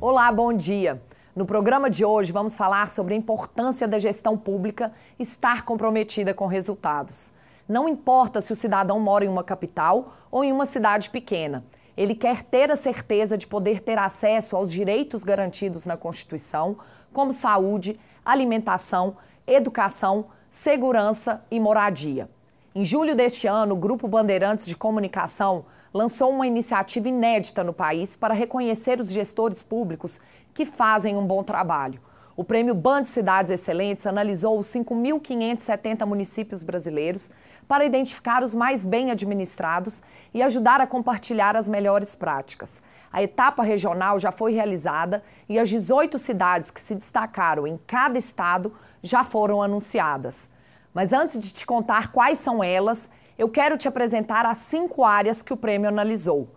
Olá, 0.00 0.30
bom 0.30 0.52
dia. 0.52 1.00
No 1.34 1.46
programa 1.46 1.88
de 1.88 2.04
hoje 2.04 2.32
vamos 2.32 2.54
falar 2.54 2.90
sobre 2.90 3.14
a 3.14 3.16
importância 3.16 3.88
da 3.88 3.98
gestão 3.98 4.36
pública 4.36 4.92
estar 5.18 5.64
comprometida 5.64 6.34
com 6.34 6.46
resultados. 6.46 7.32
Não 7.66 7.88
importa 7.88 8.40
se 8.40 8.52
o 8.52 8.56
cidadão 8.56 8.98
mora 8.98 9.24
em 9.24 9.28
uma 9.28 9.44
capital 9.44 10.14
ou 10.30 10.44
em 10.44 10.52
uma 10.52 10.66
cidade 10.66 11.08
pequena. 11.08 11.64
Ele 11.96 12.14
quer 12.14 12.42
ter 12.42 12.70
a 12.70 12.76
certeza 12.76 13.36
de 13.36 13.46
poder 13.46 13.80
ter 13.80 13.98
acesso 13.98 14.56
aos 14.56 14.70
direitos 14.70 15.24
garantidos 15.24 15.84
na 15.84 15.96
Constituição, 15.96 16.76
como 17.12 17.32
saúde, 17.32 17.98
alimentação, 18.24 19.16
educação, 19.46 20.26
segurança 20.50 21.44
e 21.50 21.58
moradia. 21.58 22.28
Em 22.74 22.84
julho 22.84 23.14
deste 23.16 23.46
ano, 23.46 23.74
o 23.74 23.78
Grupo 23.78 24.06
Bandeirantes 24.06 24.66
de 24.66 24.76
Comunicação 24.76 25.64
lançou 25.92 26.30
uma 26.30 26.46
iniciativa 26.46 27.08
inédita 27.08 27.64
no 27.64 27.72
país 27.72 28.16
para 28.16 28.32
reconhecer 28.34 29.00
os 29.00 29.10
gestores 29.10 29.64
públicos 29.64 30.20
que 30.54 30.64
fazem 30.64 31.16
um 31.16 31.26
bom 31.26 31.42
trabalho. 31.42 32.00
O 32.36 32.44
prêmio 32.44 32.74
Band 32.74 33.04
Cidades 33.04 33.50
Excelentes 33.50 34.06
analisou 34.06 34.58
os 34.58 34.68
5.570 34.68 36.06
municípios 36.06 36.62
brasileiros 36.62 37.30
para 37.70 37.84
identificar 37.84 38.42
os 38.42 38.52
mais 38.52 38.84
bem 38.84 39.12
administrados 39.12 40.02
e 40.34 40.42
ajudar 40.42 40.80
a 40.80 40.88
compartilhar 40.88 41.54
as 41.54 41.68
melhores 41.68 42.16
práticas. 42.16 42.82
A 43.12 43.22
etapa 43.22 43.62
regional 43.62 44.18
já 44.18 44.32
foi 44.32 44.52
realizada 44.52 45.22
e 45.48 45.56
as 45.56 45.68
18 45.68 46.18
cidades 46.18 46.68
que 46.72 46.80
se 46.80 46.96
destacaram 46.96 47.68
em 47.68 47.78
cada 47.86 48.18
estado 48.18 48.74
já 49.00 49.22
foram 49.22 49.62
anunciadas. 49.62 50.50
Mas 50.92 51.12
antes 51.12 51.38
de 51.38 51.52
te 51.52 51.64
contar 51.64 52.10
quais 52.10 52.38
são 52.38 52.62
elas, 52.62 53.08
eu 53.38 53.48
quero 53.48 53.78
te 53.78 53.86
apresentar 53.86 54.44
as 54.44 54.58
cinco 54.58 55.04
áreas 55.04 55.40
que 55.40 55.52
o 55.52 55.56
prêmio 55.56 55.88
analisou. 55.88 56.48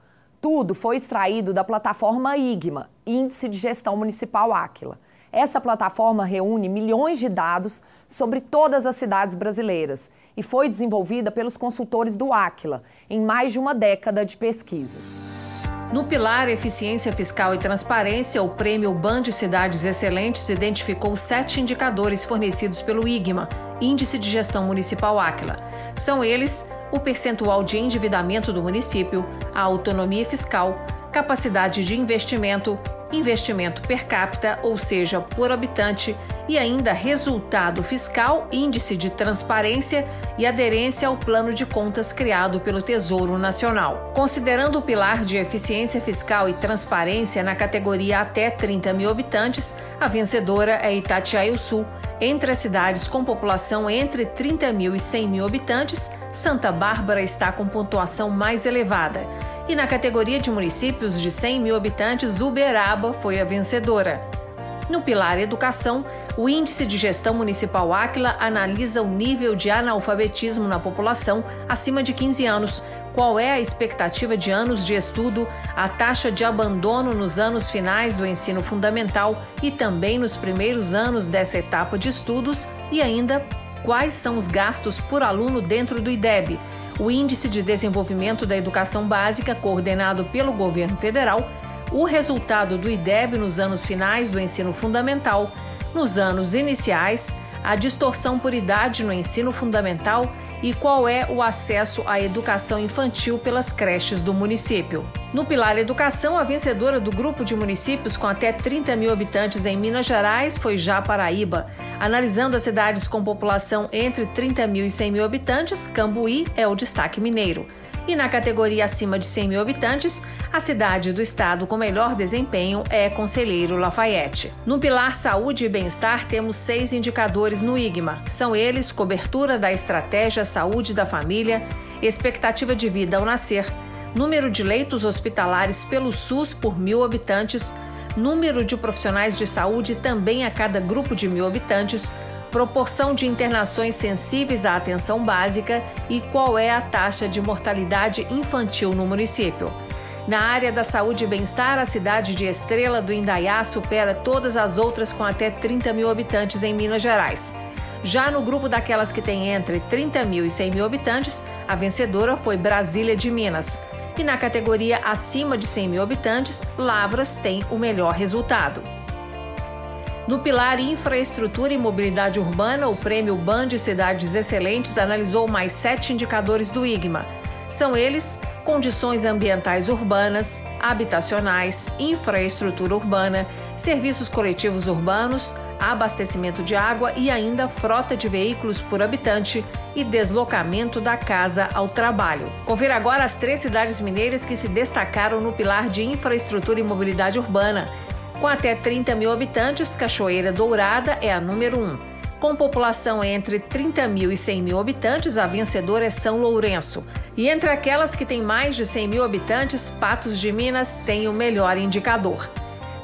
Tudo 0.42 0.74
foi 0.74 0.96
extraído 0.96 1.54
da 1.54 1.64
plataforma 1.64 2.36
IGMA, 2.36 2.90
Índice 3.06 3.48
de 3.48 3.60
Gestão 3.60 3.96
Municipal 3.96 4.52
Áquila. 4.52 5.00
Essa 5.32 5.62
plataforma 5.62 6.26
reúne 6.26 6.68
milhões 6.68 7.20
de 7.20 7.30
dados 7.30 7.84
sobre 8.08 8.42
todas 8.42 8.88
as 8.88 8.96
cidades 8.96 9.36
brasileiras 9.36 10.10
e 10.36 10.44
foi 10.44 10.70
desenvolvida 10.70 11.32
pelos 11.32 11.58
consultores 11.58 12.16
do 12.16 12.34
Aquila 12.34 12.84
em 13.10 13.22
mais 13.22 13.52
de 13.52 13.60
uma 13.60 13.74
década 13.74 14.26
de 14.26 14.38
pesquisas. 14.38 15.26
No 15.94 16.06
pilar 16.06 16.50
Eficiência 16.50 17.14
Fiscal 17.14 17.54
e 17.54 17.60
Transparência, 17.60 18.42
o 18.42 18.50
prêmio 18.50 18.92
Band 18.96 19.26
Cidades 19.26 19.84
Excelentes 19.84 20.50
identificou 20.50 21.16
sete 21.16 21.62
indicadores 21.62 22.26
fornecidos 22.26 22.82
pelo 22.82 23.08
IGMA, 23.08 23.48
Índice 23.80 24.18
de 24.18 24.28
Gestão 24.28 24.66
Municipal 24.66 25.20
Aquila. 25.20 25.60
São 25.96 26.24
eles 26.24 26.68
o 26.92 27.00
percentual 27.00 27.64
de 27.64 27.78
endividamento 27.78 28.52
do 28.52 28.64
município, 28.64 29.24
a 29.54 29.62
autonomia 29.62 30.26
fiscal, 30.26 30.80
capacidade 31.12 31.84
de 31.84 31.96
investimento, 31.96 32.80
investimento 33.14 33.82
per 33.82 34.06
capita, 34.06 34.60
ou 34.64 34.78
seja, 34.78 35.22
por 35.22 35.52
habitante, 35.52 36.16
e 36.48 36.58
ainda 36.58 36.92
resultado 36.92 37.82
fiscal, 37.82 38.48
índice 38.52 38.98
de 38.98 39.10
transparência 39.10 40.06
e 40.38 40.46
aderência 40.46 41.08
ao 41.08 41.16
plano 41.16 41.54
de 41.54 41.66
contas 41.66 42.12
criado 42.12 42.60
pelo 42.60 42.82
Tesouro 42.82 43.38
Nacional. 43.38 44.12
Considerando 44.14 44.80
o 44.80 44.82
pilar 44.82 45.24
de 45.24 45.38
eficiência 45.38 46.02
fiscal 46.02 46.50
e 46.50 46.54
transparência 46.54 47.44
na 47.44 47.56
categoria 47.56 48.20
até 48.20 48.50
30 48.50 48.94
mil 48.94 49.10
habitantes, 49.10 49.78
a 50.00 50.08
vencedora 50.08 50.80
é 50.82 50.94
Itatiaia 50.94 51.58
Sul. 51.58 51.86
Entre 52.20 52.52
as 52.52 52.60
cidades 52.60 53.08
com 53.08 53.24
população 53.24 53.90
entre 53.90 54.26
30 54.26 54.72
mil 54.74 54.96
e 54.96 55.00
100 55.00 55.28
mil 55.28 55.46
habitantes, 55.46 56.12
Santa 56.32 56.72
Bárbara 56.72 57.22
está 57.22 57.52
com 57.52 57.68
pontuação 57.68 58.30
mais 58.30 58.66
elevada. 58.66 59.26
E 59.68 59.76
na 59.76 59.88
categoria 59.88 60.42
de 60.42 60.52
municípios 60.52 61.20
de 61.20 61.32
100 61.32 61.62
mil 61.62 61.76
habitantes, 61.76 62.42
Uberaba 62.42 63.14
foi 63.14 63.40
a 63.40 63.46
vencedora. 63.46 64.22
No 64.90 65.02
pilar 65.02 65.40
Educação, 65.40 66.06
o 66.36 66.50
Índice 66.50 66.86
de 66.86 66.98
Gestão 66.98 67.34
Municipal 67.34 67.94
Áquila 67.94 68.36
analisa 68.40 69.02
o 69.02 69.08
nível 69.08 69.56
de 69.56 69.70
analfabetismo 69.70 70.68
na 70.68 70.80
população 70.80 71.46
acima 71.70 72.04
de 72.04 72.12
15 72.12 72.46
anos, 72.46 72.84
qual 73.14 73.40
é 73.40 73.52
a 73.52 73.60
expectativa 73.60 74.36
de 74.36 74.52
anos 74.52 74.86
de 74.86 74.96
estudo, 74.96 75.48
a 75.76 75.88
taxa 75.88 76.30
de 76.30 76.44
abandono 76.44 77.14
nos 77.14 77.40
anos 77.40 77.70
finais 77.70 78.18
do 78.18 78.26
ensino 78.26 78.62
fundamental 78.62 79.42
e 79.62 79.72
também 79.72 80.18
nos 80.18 80.36
primeiros 80.36 80.94
anos 80.94 81.28
dessa 81.28 81.60
etapa 81.60 81.98
de 81.98 82.10
estudos? 82.10 82.68
E 82.92 83.02
ainda 83.02 83.46
quais 83.86 84.14
são 84.14 84.36
os 84.36 84.48
gastos 84.48 85.00
por 85.00 85.24
aluno 85.24 85.62
dentro 85.62 86.02
do 86.02 86.10
IDEB, 86.10 86.60
o 87.00 87.10
Índice 87.10 87.50
de 87.50 87.62
Desenvolvimento 87.62 88.46
da 88.46 88.56
Educação 88.56 89.08
Básica, 89.08 89.56
coordenado 89.56 90.26
pelo 90.26 90.54
governo 90.54 90.98
federal, 90.98 91.50
o 91.92 92.06
resultado 92.06 92.78
do 92.78 92.90
IDEB 92.90 93.38
nos 93.38 93.60
anos 93.60 93.86
finais 93.86 94.30
do 94.30 94.40
ensino 94.40 94.74
fundamental, 94.74 95.52
nos 95.94 96.18
anos 96.18 96.54
iniciais, 96.54 97.36
a 97.64 97.76
distorção 97.76 98.38
por 98.40 98.54
idade 98.54 99.04
no 99.04 99.14
ensino 99.14 99.52
fundamental 99.52 100.32
e 100.64 100.74
qual 100.74 101.08
é 101.08 101.28
o 101.30 101.42
acesso 101.42 102.02
à 102.08 102.22
educação 102.22 102.80
infantil 102.80 103.38
pelas 103.38 103.72
creches 103.72 104.24
do 104.24 104.34
município. 104.34 105.06
No 105.34 105.46
Pilar 105.46 105.78
Educação, 105.78 106.38
a 106.38 106.44
vencedora 106.44 107.02
do 107.02 107.12
grupo 107.12 107.44
de 107.44 107.54
municípios 107.54 108.16
com 108.16 108.26
até 108.26 108.54
30 108.54 108.96
mil 108.96 109.12
habitantes 109.12 109.66
em 109.66 109.76
Minas 109.76 110.06
Gerais 110.06 110.58
foi 110.58 110.78
Japaraíba. 110.78 111.68
Analisando 112.00 112.56
as 112.56 112.64
cidades 112.64 113.08
com 113.08 113.24
população 113.24 113.90
entre 113.92 114.26
30 114.28 114.66
mil 114.66 114.86
e 114.86 114.90
100 114.90 115.12
mil 115.12 115.26
habitantes, 115.26 115.86
Cambuí 115.86 116.48
é 116.56 116.66
o 116.66 116.76
destaque 116.76 117.20
mineiro. 117.20 117.68
E 118.06 118.16
na 118.16 118.28
categoria 118.28 118.84
acima 118.84 119.18
de 119.18 119.26
100 119.26 119.48
mil 119.48 119.62
habitantes, 119.62 120.24
a 120.52 120.60
cidade 120.60 121.14
do 121.14 121.22
estado 121.22 121.66
com 121.66 121.78
melhor 121.78 122.16
desempenho 122.16 122.84
é 122.90 123.10
Conselheiro 123.10 123.78
Lafayette. 123.78 124.54
No 124.66 124.78
pilar 124.78 125.14
Saúde 125.14 125.66
e 125.66 125.70
Bem-Estar, 125.70 126.28
temos 126.28 126.58
seis 126.58 126.92
indicadores 126.92 127.62
no 127.62 127.78
IGMA. 127.78 128.22
São 128.28 128.54
eles 128.54 128.92
cobertura 128.92 129.58
da 129.58 129.72
estratégia 129.72 130.44
Saúde 130.44 130.94
da 130.94 131.06
Família, 131.06 131.66
expectativa 132.02 132.76
de 132.76 132.90
vida 132.90 133.18
ao 133.18 133.26
nascer, 133.26 133.66
número 134.14 134.52
de 134.52 134.64
leitos 134.64 135.06
hospitalares 135.06 135.86
pelo 135.86 136.12
SUS 136.12 136.54
por 136.54 136.78
mil 136.78 137.06
habitantes, 137.06 137.74
número 138.18 138.66
de 138.66 138.76
profissionais 138.76 139.36
de 139.36 139.48
saúde 139.48 139.96
também 139.96 140.46
a 140.46 140.52
cada 140.52 140.80
grupo 140.80 141.16
de 141.16 141.28
mil 141.28 141.48
habitantes, 141.48 142.12
proporção 142.54 143.16
de 143.16 143.26
internações 143.26 143.96
sensíveis 143.96 144.64
à 144.64 144.76
atenção 144.76 145.26
básica 145.26 145.84
e 146.08 146.22
qual 146.22 146.56
é 146.56 146.70
a 146.70 146.80
taxa 146.80 147.28
de 147.28 147.42
mortalidade 147.42 148.28
infantil 148.30 148.94
no 148.94 149.08
município. 149.08 149.74
Na 150.28 150.40
área 150.40 150.72
da 150.72 150.84
saúde 150.84 151.24
e 151.24 151.28
bem-estar, 151.28 151.80
a 151.80 151.86
cidade 151.86 152.36
de 152.36 152.46
Estrela 152.46 153.02
do 153.02 153.12
Indaiá 153.12 153.64
supera 153.64 154.14
todas 154.14 154.56
as 154.56 154.78
outras 154.78 155.12
com 155.12 155.24
até 155.24 155.50
30 155.50 155.92
mil 155.94 156.12
habitantes 156.12 156.62
em 156.62 156.76
Minas 156.76 157.02
Gerais. 157.02 157.56
Já 158.04 158.30
no 158.30 158.44
grupo 158.44 158.70
daquelas 158.70 159.12
que 159.12 159.22
têm 159.22 159.50
entre 159.50 159.80
30 159.80 160.24
mil 160.24 160.46
e 160.46 160.50
100 160.50 160.72
mil 160.72 160.86
habitantes, 160.86 161.44
a 161.68 161.74
vencedora 161.74 162.38
foi 162.38 162.56
Brasília 162.56 163.16
de 163.16 163.32
Minas. 163.32 163.84
E 164.16 164.24
na 164.24 164.38
categoria 164.38 165.00
acima 165.00 165.58
de 165.58 165.66
100 165.66 165.90
mil 165.90 166.04
habitantes, 166.04 166.64
Lavras 166.78 167.34
tem 167.34 167.64
o 167.72 167.80
melhor 167.80 168.14
resultado. 168.14 168.93
No 170.26 170.40
pilar 170.40 170.80
Infraestrutura 170.80 171.74
e 171.74 171.78
Mobilidade 171.78 172.40
Urbana, 172.40 172.88
o 172.88 172.96
prêmio 172.96 173.36
Band 173.36 173.78
Cidades 173.78 174.34
Excelentes 174.34 174.98
analisou 174.98 175.50
mais 175.50 175.74
sete 175.74 176.14
indicadores 176.14 176.72
do 176.72 176.86
IGMA. 176.86 177.26
São 177.68 177.98
eles 177.98 178.40
condições 178.64 179.26
ambientais 179.26 179.90
urbanas, 179.90 180.64
habitacionais, 180.80 181.92
infraestrutura 182.00 182.96
urbana, 182.96 183.46
serviços 183.76 184.30
coletivos 184.30 184.88
urbanos, 184.88 185.54
abastecimento 185.78 186.64
de 186.64 186.74
água 186.74 187.12
e 187.18 187.30
ainda 187.30 187.68
frota 187.68 188.16
de 188.16 188.30
veículos 188.30 188.80
por 188.80 189.02
habitante 189.02 189.66
e 189.94 190.06
deslocamento 190.06 191.02
da 191.02 191.18
casa 191.18 191.68
ao 191.74 191.90
trabalho. 191.90 192.50
Confira 192.66 192.96
agora 192.96 193.26
as 193.26 193.36
três 193.36 193.60
cidades 193.60 194.00
mineiras 194.00 194.46
que 194.46 194.56
se 194.56 194.70
destacaram 194.70 195.42
no 195.42 195.52
pilar 195.52 195.90
de 195.90 196.04
infraestrutura 196.04 196.80
e 196.80 196.84
mobilidade 196.84 197.38
urbana. 197.38 197.92
Com 198.44 198.48
até 198.50 198.76
30 198.76 199.16
mil 199.16 199.32
habitantes, 199.32 199.96
Cachoeira 199.96 200.52
Dourada 200.52 201.18
é 201.22 201.32
a 201.32 201.40
número 201.40 201.80
1. 201.80 201.98
Com 202.42 202.58
população 202.58 203.24
entre 203.24 203.58
30 203.58 204.06
mil 204.10 204.34
e 204.34 204.36
100 204.36 204.62
mil 204.62 204.78
habitantes, 204.78 205.38
a 205.38 205.48
vencedora 205.48 206.04
é 206.04 206.10
São 206.10 206.42
Lourenço. 206.42 207.08
E 207.38 207.48
entre 207.48 207.70
aquelas 207.70 208.14
que 208.14 208.26
têm 208.26 208.42
mais 208.42 208.76
de 208.76 208.86
100 208.86 209.08
mil 209.08 209.24
habitantes, 209.24 209.90
Patos 209.90 210.38
de 210.38 210.52
Minas 210.52 210.94
tem 211.06 211.26
o 211.26 211.32
melhor 211.32 211.78
indicador. 211.78 212.50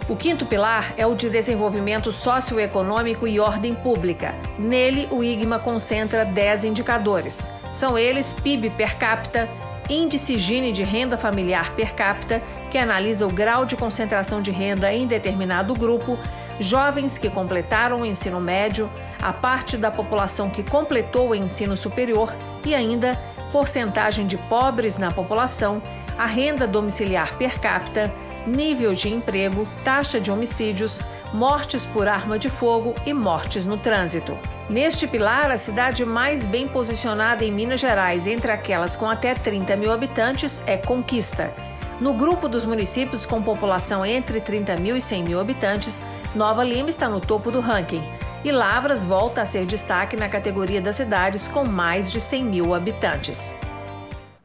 O 0.09 0.15
quinto 0.18 0.45
pilar 0.45 0.94
é 0.97 1.07
o 1.07 1.15
de 1.15 1.30
desenvolvimento 1.30 2.12
socioeconômico 2.12 3.25
e 3.25 3.39
ordem 3.39 3.74
pública. 3.74 4.36
Nele, 4.57 5.07
o 5.09 5.24
IGMA 5.24 5.57
concentra 5.57 6.25
10 6.25 6.65
indicadores. 6.65 7.53
São 7.71 7.97
eles 7.97 8.33
PIB 8.33 8.71
per 8.71 8.97
capita, 8.97 9.47
Índice 9.89 10.38
Gini 10.38 10.71
de 10.71 10.83
Renda 10.83 11.18
Familiar 11.18 11.74
Per 11.74 11.95
Capita, 11.95 12.44
que 12.69 12.77
analisa 12.77 13.25
o 13.25 13.31
grau 13.31 13.65
de 13.65 13.75
concentração 13.75 14.39
de 14.39 14.51
renda 14.51 14.94
em 14.94 15.07
determinado 15.07 15.74
grupo, 15.74 16.15
jovens 16.59 17.18
que 17.18 17.27
completaram 17.27 18.01
o 18.01 18.06
ensino 18.06 18.39
médio, 18.39 18.88
a 19.19 19.33
parte 19.33 19.75
da 19.75 19.89
população 19.89 20.47
que 20.47 20.62
completou 20.62 21.30
o 21.30 21.36
ensino 21.36 21.75
superior 21.75 22.36
e 22.63 22.75
ainda 22.75 23.19
porcentagem 23.51 24.27
de 24.27 24.38
pobres 24.38 25.00
na 25.00 25.12
população, 25.12 25.81
a 26.19 26.27
renda 26.27 26.68
domiciliar 26.68 27.36
per 27.39 27.59
capita, 27.59 28.13
nível 28.45 28.94
de 28.94 29.09
emprego, 29.09 29.68
taxa 29.83 30.19
de 30.19 30.30
homicídios, 30.30 31.01
mortes 31.34 31.86
por 31.86 32.08
arma 32.08 32.40
de 32.40 32.50
fogo 32.50 32.96
e 33.06 33.14
mortes 33.14 33.66
no 33.66 33.78
trânsito. 33.78 34.38
Neste 34.70 35.08
pilar, 35.08 35.52
a 35.52 35.58
cidade 35.58 36.06
mais 36.06 36.46
bem 36.46 36.68
posicionada 36.68 37.44
em 37.44 37.52
Minas 37.52 37.80
Gerais 37.80 38.28
entre 38.28 38.52
aquelas 38.52 38.96
com 38.96 39.10
até 39.10 39.34
30 39.34 39.76
mil 39.76 39.92
habitantes 39.92 40.64
é 40.66 40.78
Conquista. 40.78 41.54
No 42.00 42.14
grupo 42.14 42.48
dos 42.48 42.64
municípios 42.66 43.26
com 43.26 43.42
população 43.42 44.06
entre 44.06 44.40
30 44.40 44.78
mil 44.78 44.96
e 44.96 45.02
100 45.02 45.24
mil 45.24 45.40
habitantes, 45.40 46.06
Nova 46.34 46.64
Lima 46.64 46.90
está 46.90 47.10
no 47.10 47.20
topo 47.20 47.52
do 47.52 47.60
ranking. 47.60 48.04
E 48.44 48.52
Lavras 48.52 49.04
volta 49.04 49.42
a 49.42 49.46
ser 49.46 49.66
destaque 49.66 50.16
na 50.16 50.30
categoria 50.30 50.82
das 50.82 50.96
cidades 50.96 51.50
com 51.50 51.66
mais 51.66 52.10
de 52.10 52.22
100 52.22 52.46
mil 52.46 52.74
habitantes. 52.74 53.54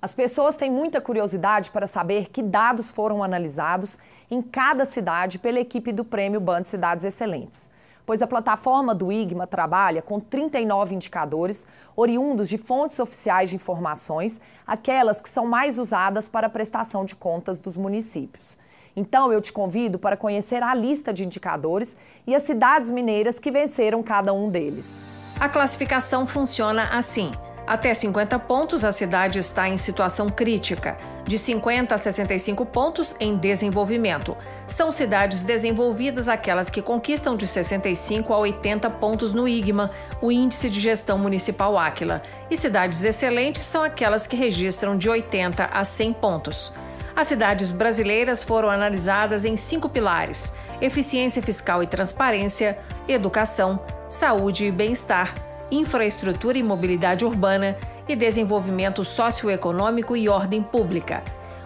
As 0.04 0.14
pessoas 0.14 0.54
têm 0.54 0.70
muita 0.70 1.00
curiosidade 1.00 1.70
para 1.70 1.86
saber 1.86 2.28
que 2.28 2.42
dados 2.42 2.90
foram 2.90 3.24
analisados 3.24 3.96
em 4.30 4.42
cada 4.42 4.84
cidade 4.84 5.38
pela 5.38 5.58
equipe 5.58 5.92
do 5.92 6.04
Prêmio 6.04 6.38
Band 6.40 6.64
Cidades 6.64 7.06
Excelentes. 7.06 7.70
Pois 8.04 8.20
a 8.20 8.26
plataforma 8.26 8.94
do 8.94 9.10
IGMA 9.10 9.46
trabalha 9.46 10.02
com 10.02 10.20
39 10.20 10.94
indicadores 10.94 11.66
oriundos 11.96 12.50
de 12.50 12.58
fontes 12.58 12.98
oficiais 12.98 13.48
de 13.48 13.56
informações, 13.56 14.42
aquelas 14.66 15.22
que 15.22 15.28
são 15.30 15.46
mais 15.46 15.78
usadas 15.78 16.28
para 16.28 16.48
a 16.48 16.50
prestação 16.50 17.02
de 17.06 17.16
contas 17.16 17.56
dos 17.56 17.78
municípios. 17.78 18.58
Então 18.94 19.32
eu 19.32 19.40
te 19.40 19.54
convido 19.54 19.98
para 19.98 20.18
conhecer 20.18 20.62
a 20.62 20.74
lista 20.74 21.14
de 21.14 21.24
indicadores 21.24 21.96
e 22.26 22.34
as 22.34 22.42
cidades 22.42 22.90
mineiras 22.90 23.38
que 23.38 23.50
venceram 23.50 24.02
cada 24.02 24.34
um 24.34 24.50
deles. 24.50 25.06
A 25.40 25.48
classificação 25.48 26.26
funciona 26.26 26.90
assim. 26.90 27.32
Até 27.66 27.94
50 27.94 28.38
pontos, 28.40 28.84
a 28.84 28.92
cidade 28.92 29.38
está 29.38 29.66
em 29.66 29.78
situação 29.78 30.28
crítica. 30.28 30.98
De 31.24 31.38
50 31.38 31.94
a 31.94 31.98
65 31.98 32.66
pontos, 32.66 33.16
em 33.18 33.38
desenvolvimento. 33.38 34.36
São 34.66 34.92
cidades 34.92 35.42
desenvolvidas 35.42 36.28
aquelas 36.28 36.68
que 36.68 36.82
conquistam 36.82 37.34
de 37.34 37.46
65 37.46 38.34
a 38.34 38.38
80 38.38 38.90
pontos 38.90 39.32
no 39.32 39.48
IGMA, 39.48 39.90
o 40.20 40.30
Índice 40.30 40.68
de 40.68 40.78
Gestão 40.78 41.16
Municipal 41.16 41.78
Áquila. 41.78 42.20
E 42.50 42.56
cidades 42.56 43.02
excelentes 43.02 43.62
são 43.62 43.82
aquelas 43.82 44.26
que 44.26 44.36
registram 44.36 44.94
de 44.98 45.08
80 45.08 45.64
a 45.64 45.84
100 45.84 46.12
pontos. 46.12 46.70
As 47.16 47.28
cidades 47.28 47.70
brasileiras 47.70 48.44
foram 48.44 48.68
analisadas 48.68 49.46
em 49.46 49.56
cinco 49.56 49.88
pilares: 49.88 50.52
eficiência 50.82 51.40
fiscal 51.40 51.82
e 51.82 51.86
transparência, 51.86 52.78
educação, 53.08 53.80
saúde 54.10 54.66
e 54.66 54.70
bem-estar 54.70 55.53
infraestrutura 55.76 56.58
e 56.58 56.62
mobilidade 56.62 57.24
urbana 57.24 57.76
e 58.08 58.14
desenvolvimento 58.14 59.04
socioeconômico 59.04 60.16
e 60.16 60.28
ordem 60.28 60.62
pública. 60.62 61.22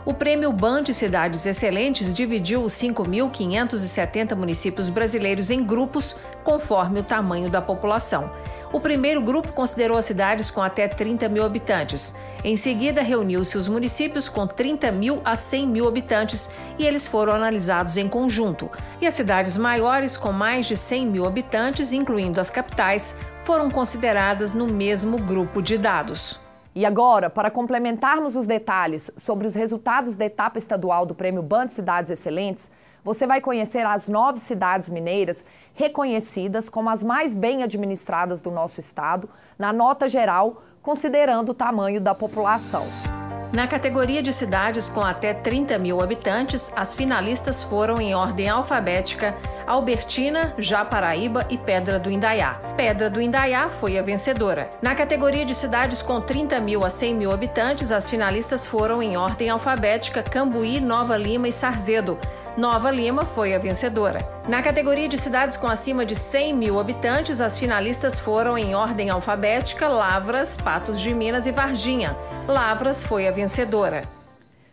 O 0.08 0.14
prêmio 0.14 0.50
Band 0.50 0.84
Cidades 0.92 1.44
Excelentes 1.44 2.14
dividiu 2.14 2.64
os 2.64 2.72
5.570 2.72 4.34
municípios 4.34 4.88
brasileiros 4.88 5.50
em 5.50 5.62
grupos 5.62 6.16
conforme 6.42 7.00
o 7.00 7.02
tamanho 7.02 7.50
da 7.50 7.60
população. 7.60 8.32
O 8.72 8.80
primeiro 8.80 9.20
grupo 9.20 9.52
considerou 9.52 9.98
as 9.98 10.06
cidades 10.06 10.50
com 10.50 10.62
até 10.62 10.88
30 10.88 11.28
mil 11.28 11.44
habitantes. 11.44 12.14
Em 12.42 12.56
seguida, 12.56 13.02
reuniu-se 13.02 13.58
os 13.58 13.68
municípios 13.68 14.28
com 14.28 14.46
30 14.46 14.90
mil 14.92 15.20
a 15.24 15.36
100 15.36 15.66
mil 15.66 15.86
habitantes 15.86 16.50
e 16.78 16.86
eles 16.86 17.06
foram 17.06 17.34
analisados 17.34 17.98
em 17.98 18.08
conjunto. 18.08 18.70
E 19.00 19.06
as 19.06 19.12
cidades 19.12 19.58
maiores, 19.58 20.16
com 20.16 20.32
mais 20.32 20.66
de 20.66 20.76
100 20.76 21.06
mil 21.06 21.26
habitantes, 21.26 21.92
incluindo 21.92 22.40
as 22.40 22.48
capitais, 22.48 23.14
foram 23.48 23.70
consideradas 23.70 24.52
no 24.52 24.66
mesmo 24.66 25.16
grupo 25.16 25.62
de 25.62 25.78
dados. 25.78 26.38
E 26.74 26.84
agora, 26.84 27.30
para 27.30 27.50
complementarmos 27.50 28.36
os 28.36 28.44
detalhes 28.44 29.10
sobre 29.16 29.46
os 29.46 29.54
resultados 29.54 30.16
da 30.16 30.26
etapa 30.26 30.58
estadual 30.58 31.06
do 31.06 31.14
Prêmio 31.14 31.42
Band 31.42 31.68
Cidades 31.68 32.10
Excelentes, 32.10 32.70
você 33.02 33.26
vai 33.26 33.40
conhecer 33.40 33.86
as 33.86 34.06
nove 34.06 34.38
cidades 34.38 34.90
mineiras 34.90 35.46
reconhecidas 35.72 36.68
como 36.68 36.90
as 36.90 37.02
mais 37.02 37.34
bem 37.34 37.62
administradas 37.62 38.42
do 38.42 38.50
nosso 38.50 38.80
estado, 38.80 39.30
na 39.58 39.72
nota 39.72 40.06
geral 40.06 40.62
considerando 40.82 41.52
o 41.52 41.54
tamanho 41.54 42.02
da 42.02 42.14
população. 42.14 42.84
Na 43.52 43.66
categoria 43.66 44.22
de 44.22 44.30
cidades 44.30 44.90
com 44.90 45.00
até 45.00 45.32
30 45.32 45.78
mil 45.78 46.02
habitantes, 46.02 46.70
as 46.76 46.92
finalistas 46.92 47.62
foram 47.62 47.98
em 47.98 48.14
ordem 48.14 48.46
alfabética 48.46 49.34
Albertina, 49.66 50.54
Japaraíba 50.58 51.46
e 51.48 51.56
Pedra 51.56 51.98
do 51.98 52.10
Indaiá. 52.10 52.60
Pedra 52.76 53.08
do 53.08 53.22
Indaiá 53.22 53.70
foi 53.70 53.98
a 53.98 54.02
vencedora. 54.02 54.70
Na 54.82 54.94
categoria 54.94 55.46
de 55.46 55.54
cidades 55.54 56.02
com 56.02 56.20
30 56.20 56.60
mil 56.60 56.84
a 56.84 56.90
100 56.90 57.14
mil 57.14 57.32
habitantes, 57.32 57.90
as 57.90 58.08
finalistas 58.08 58.66
foram 58.66 59.02
em 59.02 59.16
ordem 59.16 59.48
alfabética 59.48 60.22
Cambuí, 60.22 60.78
Nova 60.78 61.16
Lima 61.16 61.48
e 61.48 61.52
Sarzedo. 61.52 62.18
Nova 62.58 62.90
Lima 62.90 63.24
foi 63.24 63.54
a 63.54 63.58
vencedora. 63.60 64.18
Na 64.48 64.60
categoria 64.60 65.08
de 65.08 65.16
cidades 65.16 65.56
com 65.56 65.68
acima 65.68 66.04
de 66.04 66.16
100 66.16 66.56
mil 66.56 66.80
habitantes, 66.80 67.40
as 67.40 67.56
finalistas 67.56 68.18
foram 68.18 68.58
em 68.58 68.74
ordem 68.74 69.10
alfabética 69.10 69.86
Lavras, 69.86 70.56
Patos 70.56 71.00
de 71.00 71.14
Minas 71.14 71.46
e 71.46 71.52
Varginha. 71.52 72.16
Lavras 72.48 73.04
foi 73.04 73.28
a 73.28 73.30
vencedora. 73.30 74.02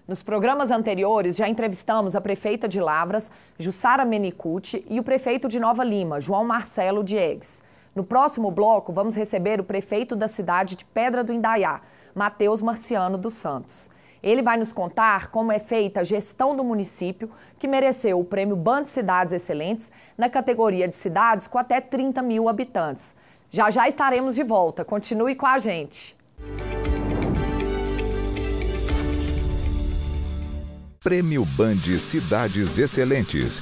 Nos 0.07 0.23
programas 0.23 0.71
anteriores, 0.71 1.35
já 1.35 1.47
entrevistamos 1.47 2.15
a 2.15 2.21
prefeita 2.21 2.67
de 2.67 2.81
Lavras, 2.81 3.29
Jussara 3.55 4.03
Menicucci, 4.03 4.83
e 4.89 4.99
o 4.99 5.03
prefeito 5.03 5.47
de 5.47 5.59
Nova 5.59 5.83
Lima, 5.83 6.19
João 6.19 6.43
Marcelo 6.43 7.03
Diegues. 7.03 7.61
No 7.93 8.03
próximo 8.03 8.49
bloco, 8.49 8.91
vamos 8.91 9.13
receber 9.15 9.59
o 9.59 9.63
prefeito 9.63 10.15
da 10.15 10.27
cidade 10.27 10.75
de 10.75 10.85
Pedra 10.85 11.23
do 11.23 11.31
Indaiá, 11.31 11.81
Matheus 12.15 12.63
Marciano 12.63 13.15
dos 13.15 13.35
Santos. 13.35 13.91
Ele 14.25 14.41
vai 14.41 14.57
nos 14.57 14.73
contar 14.73 15.29
como 15.29 15.51
é 15.51 15.59
feita 15.59 15.99
a 15.99 16.03
gestão 16.03 16.55
do 16.55 16.63
município, 16.63 17.29
que 17.59 17.67
mereceu 17.67 18.19
o 18.19 18.25
prêmio 18.25 18.55
Band 18.55 18.83
Cidades 18.85 19.31
Excelentes 19.31 19.91
na 20.17 20.27
categoria 20.27 20.87
de 20.87 20.95
cidades 20.95 21.45
com 21.45 21.59
até 21.59 21.79
30 21.79 22.23
mil 22.23 22.49
habitantes. 22.49 23.15
Já 23.51 23.69
já 23.69 23.87
estaremos 23.87 24.33
de 24.33 24.41
volta. 24.41 24.83
Continue 24.83 25.35
com 25.35 25.45
a 25.45 25.59
gente. 25.59 26.15
Prêmio 31.03 31.45
Band 31.55 31.99
Cidades 31.99 32.79
Excelentes 32.79 33.61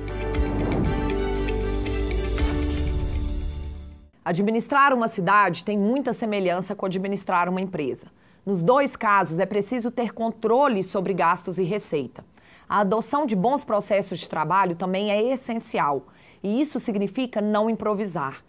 Administrar 4.23 4.93
uma 4.93 5.07
cidade 5.07 5.63
tem 5.63 5.75
muita 5.75 6.13
semelhança 6.13 6.75
com 6.75 6.85
administrar 6.85 7.49
uma 7.49 7.59
empresa. 7.59 8.05
Nos 8.45 8.61
dois 8.61 8.95
casos, 8.95 9.39
é 9.39 9.47
preciso 9.47 9.89
ter 9.89 10.13
controle 10.13 10.83
sobre 10.83 11.11
gastos 11.11 11.57
e 11.57 11.63
receita. 11.63 12.23
A 12.69 12.81
adoção 12.81 13.25
de 13.25 13.35
bons 13.35 13.65
processos 13.65 14.19
de 14.19 14.29
trabalho 14.29 14.75
também 14.75 15.09
é 15.09 15.19
essencial, 15.33 16.05
e 16.43 16.61
isso 16.61 16.79
significa 16.79 17.41
não 17.41 17.67
improvisar. 17.67 18.43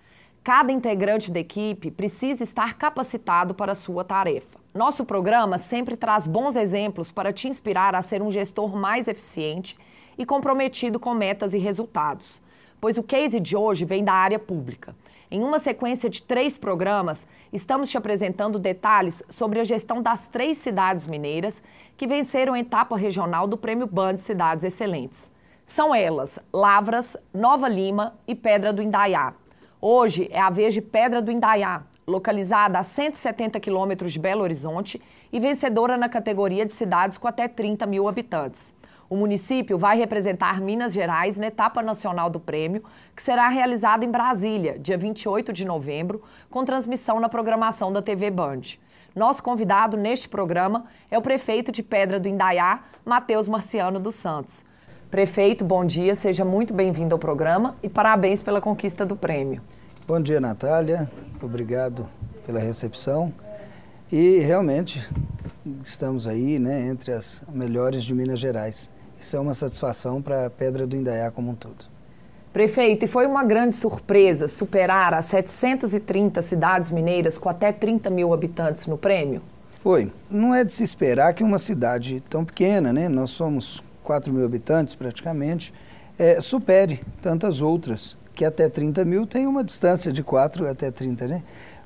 Cada 0.44 0.70
integrante 0.70 1.30
da 1.30 1.40
equipe 1.40 1.90
precisa 1.90 2.44
estar 2.44 2.74
capacitado 2.74 3.54
para 3.54 3.72
a 3.72 3.76
sua 3.76 4.04
tarefa. 4.04 4.60
Nosso 4.74 5.06
programa 5.06 5.56
sempre 5.56 5.96
traz 5.96 6.26
bons 6.26 6.54
exemplos 6.54 7.10
para 7.10 7.32
te 7.32 7.48
inspirar 7.48 7.94
a 7.94 8.02
ser 8.02 8.20
um 8.20 8.30
gestor 8.30 8.76
mais 8.76 9.08
eficiente 9.08 9.78
e 10.18 10.26
comprometido 10.26 11.00
com 11.00 11.14
metas 11.14 11.54
e 11.54 11.58
resultados. 11.58 12.42
pois 12.82 12.98
o 12.98 13.02
case 13.04 13.38
de 13.38 13.56
hoje 13.56 13.84
vem 13.84 14.02
da 14.02 14.12
área 14.12 14.40
pública. 14.40 14.92
Em 15.34 15.42
uma 15.42 15.58
sequência 15.58 16.10
de 16.10 16.20
três 16.20 16.58
programas, 16.58 17.26
estamos 17.50 17.88
te 17.88 17.96
apresentando 17.96 18.58
detalhes 18.58 19.22
sobre 19.30 19.60
a 19.60 19.64
gestão 19.64 20.02
das 20.02 20.26
três 20.26 20.58
cidades 20.58 21.06
mineiras 21.06 21.62
que 21.96 22.06
venceram 22.06 22.52
a 22.52 22.58
etapa 22.58 22.98
regional 22.98 23.46
do 23.46 23.56
Prêmio 23.56 23.86
Band 23.86 24.18
Cidades 24.18 24.62
Excelentes. 24.62 25.30
São 25.64 25.94
elas 25.94 26.38
Lavras, 26.52 27.16
Nova 27.32 27.66
Lima 27.66 28.12
e 28.28 28.34
Pedra 28.34 28.74
do 28.74 28.82
Indaiá. 28.82 29.32
Hoje 29.80 30.28
é 30.30 30.38
a 30.38 30.50
vez 30.50 30.74
de 30.74 30.82
Pedra 30.82 31.22
do 31.22 31.32
Indaiá, 31.32 31.82
localizada 32.06 32.78
a 32.78 32.82
170 32.82 33.58
quilômetros 33.58 34.12
de 34.12 34.18
Belo 34.18 34.42
Horizonte 34.42 35.00
e 35.32 35.40
vencedora 35.40 35.96
na 35.96 36.10
categoria 36.10 36.66
de 36.66 36.74
cidades 36.74 37.16
com 37.16 37.26
até 37.26 37.48
30 37.48 37.86
mil 37.86 38.06
habitantes. 38.06 38.74
O 39.12 39.14
município 39.14 39.76
vai 39.76 39.98
representar 39.98 40.58
Minas 40.58 40.94
Gerais 40.94 41.36
na 41.36 41.48
etapa 41.48 41.82
nacional 41.82 42.30
do 42.30 42.40
prêmio, 42.40 42.82
que 43.14 43.22
será 43.22 43.46
realizada 43.50 44.06
em 44.06 44.10
Brasília, 44.10 44.78
dia 44.78 44.96
28 44.96 45.52
de 45.52 45.66
novembro, 45.66 46.22
com 46.48 46.64
transmissão 46.64 47.20
na 47.20 47.28
programação 47.28 47.92
da 47.92 48.00
TV 48.00 48.30
Band. 48.30 48.62
Nosso 49.14 49.42
convidado 49.42 49.98
neste 49.98 50.30
programa 50.30 50.86
é 51.10 51.18
o 51.18 51.20
prefeito 51.20 51.70
de 51.70 51.82
Pedra 51.82 52.18
do 52.18 52.26
Indaiá, 52.26 52.84
Matheus 53.04 53.48
Marciano 53.48 54.00
dos 54.00 54.14
Santos. 54.14 54.64
Prefeito, 55.10 55.62
bom 55.62 55.84
dia, 55.84 56.14
seja 56.14 56.42
muito 56.42 56.72
bem-vindo 56.72 57.14
ao 57.14 57.18
programa 57.18 57.76
e 57.82 57.90
parabéns 57.90 58.42
pela 58.42 58.62
conquista 58.62 59.04
do 59.04 59.14
prêmio. 59.14 59.60
Bom 60.08 60.22
dia, 60.22 60.40
Natália. 60.40 61.12
Obrigado 61.42 62.08
pela 62.46 62.60
recepção. 62.60 63.30
E 64.10 64.38
realmente 64.38 65.06
estamos 65.84 66.26
aí, 66.26 66.58
né, 66.58 66.86
entre 66.86 67.12
as 67.12 67.42
melhores 67.52 68.04
de 68.04 68.14
Minas 68.14 68.40
Gerais. 68.40 68.90
Isso 69.22 69.36
é 69.36 69.40
uma 69.40 69.54
satisfação 69.54 70.20
para 70.20 70.46
a 70.46 70.50
Pedra 70.50 70.84
do 70.84 70.96
Indaiá 70.96 71.30
como 71.30 71.52
um 71.52 71.54
todo. 71.54 71.84
Prefeito, 72.52 73.04
e 73.04 73.08
foi 73.08 73.24
uma 73.24 73.44
grande 73.44 73.72
surpresa 73.72 74.48
superar 74.48 75.14
as 75.14 75.26
730 75.26 76.42
cidades 76.42 76.90
mineiras 76.90 77.38
com 77.38 77.48
até 77.48 77.70
30 77.70 78.10
mil 78.10 78.34
habitantes 78.34 78.88
no 78.88 78.98
prêmio? 78.98 79.40
Foi. 79.76 80.10
Não 80.28 80.52
é 80.52 80.64
de 80.64 80.72
se 80.72 80.82
esperar 80.82 81.32
que 81.34 81.44
uma 81.44 81.58
cidade 81.60 82.20
tão 82.28 82.44
pequena, 82.44 82.92
né? 82.92 83.08
Nós 83.08 83.30
somos 83.30 83.80
4 84.02 84.32
mil 84.32 84.44
habitantes 84.44 84.96
praticamente, 84.96 85.72
é, 86.18 86.40
supere 86.40 87.00
tantas 87.22 87.62
outras, 87.62 88.16
que 88.34 88.44
até 88.44 88.68
30 88.68 89.04
mil 89.04 89.24
tem 89.24 89.46
uma 89.46 89.62
distância 89.62 90.12
de 90.12 90.24
4 90.24 90.68
até 90.68 90.90
30, 90.90 91.28
né? 91.28 91.42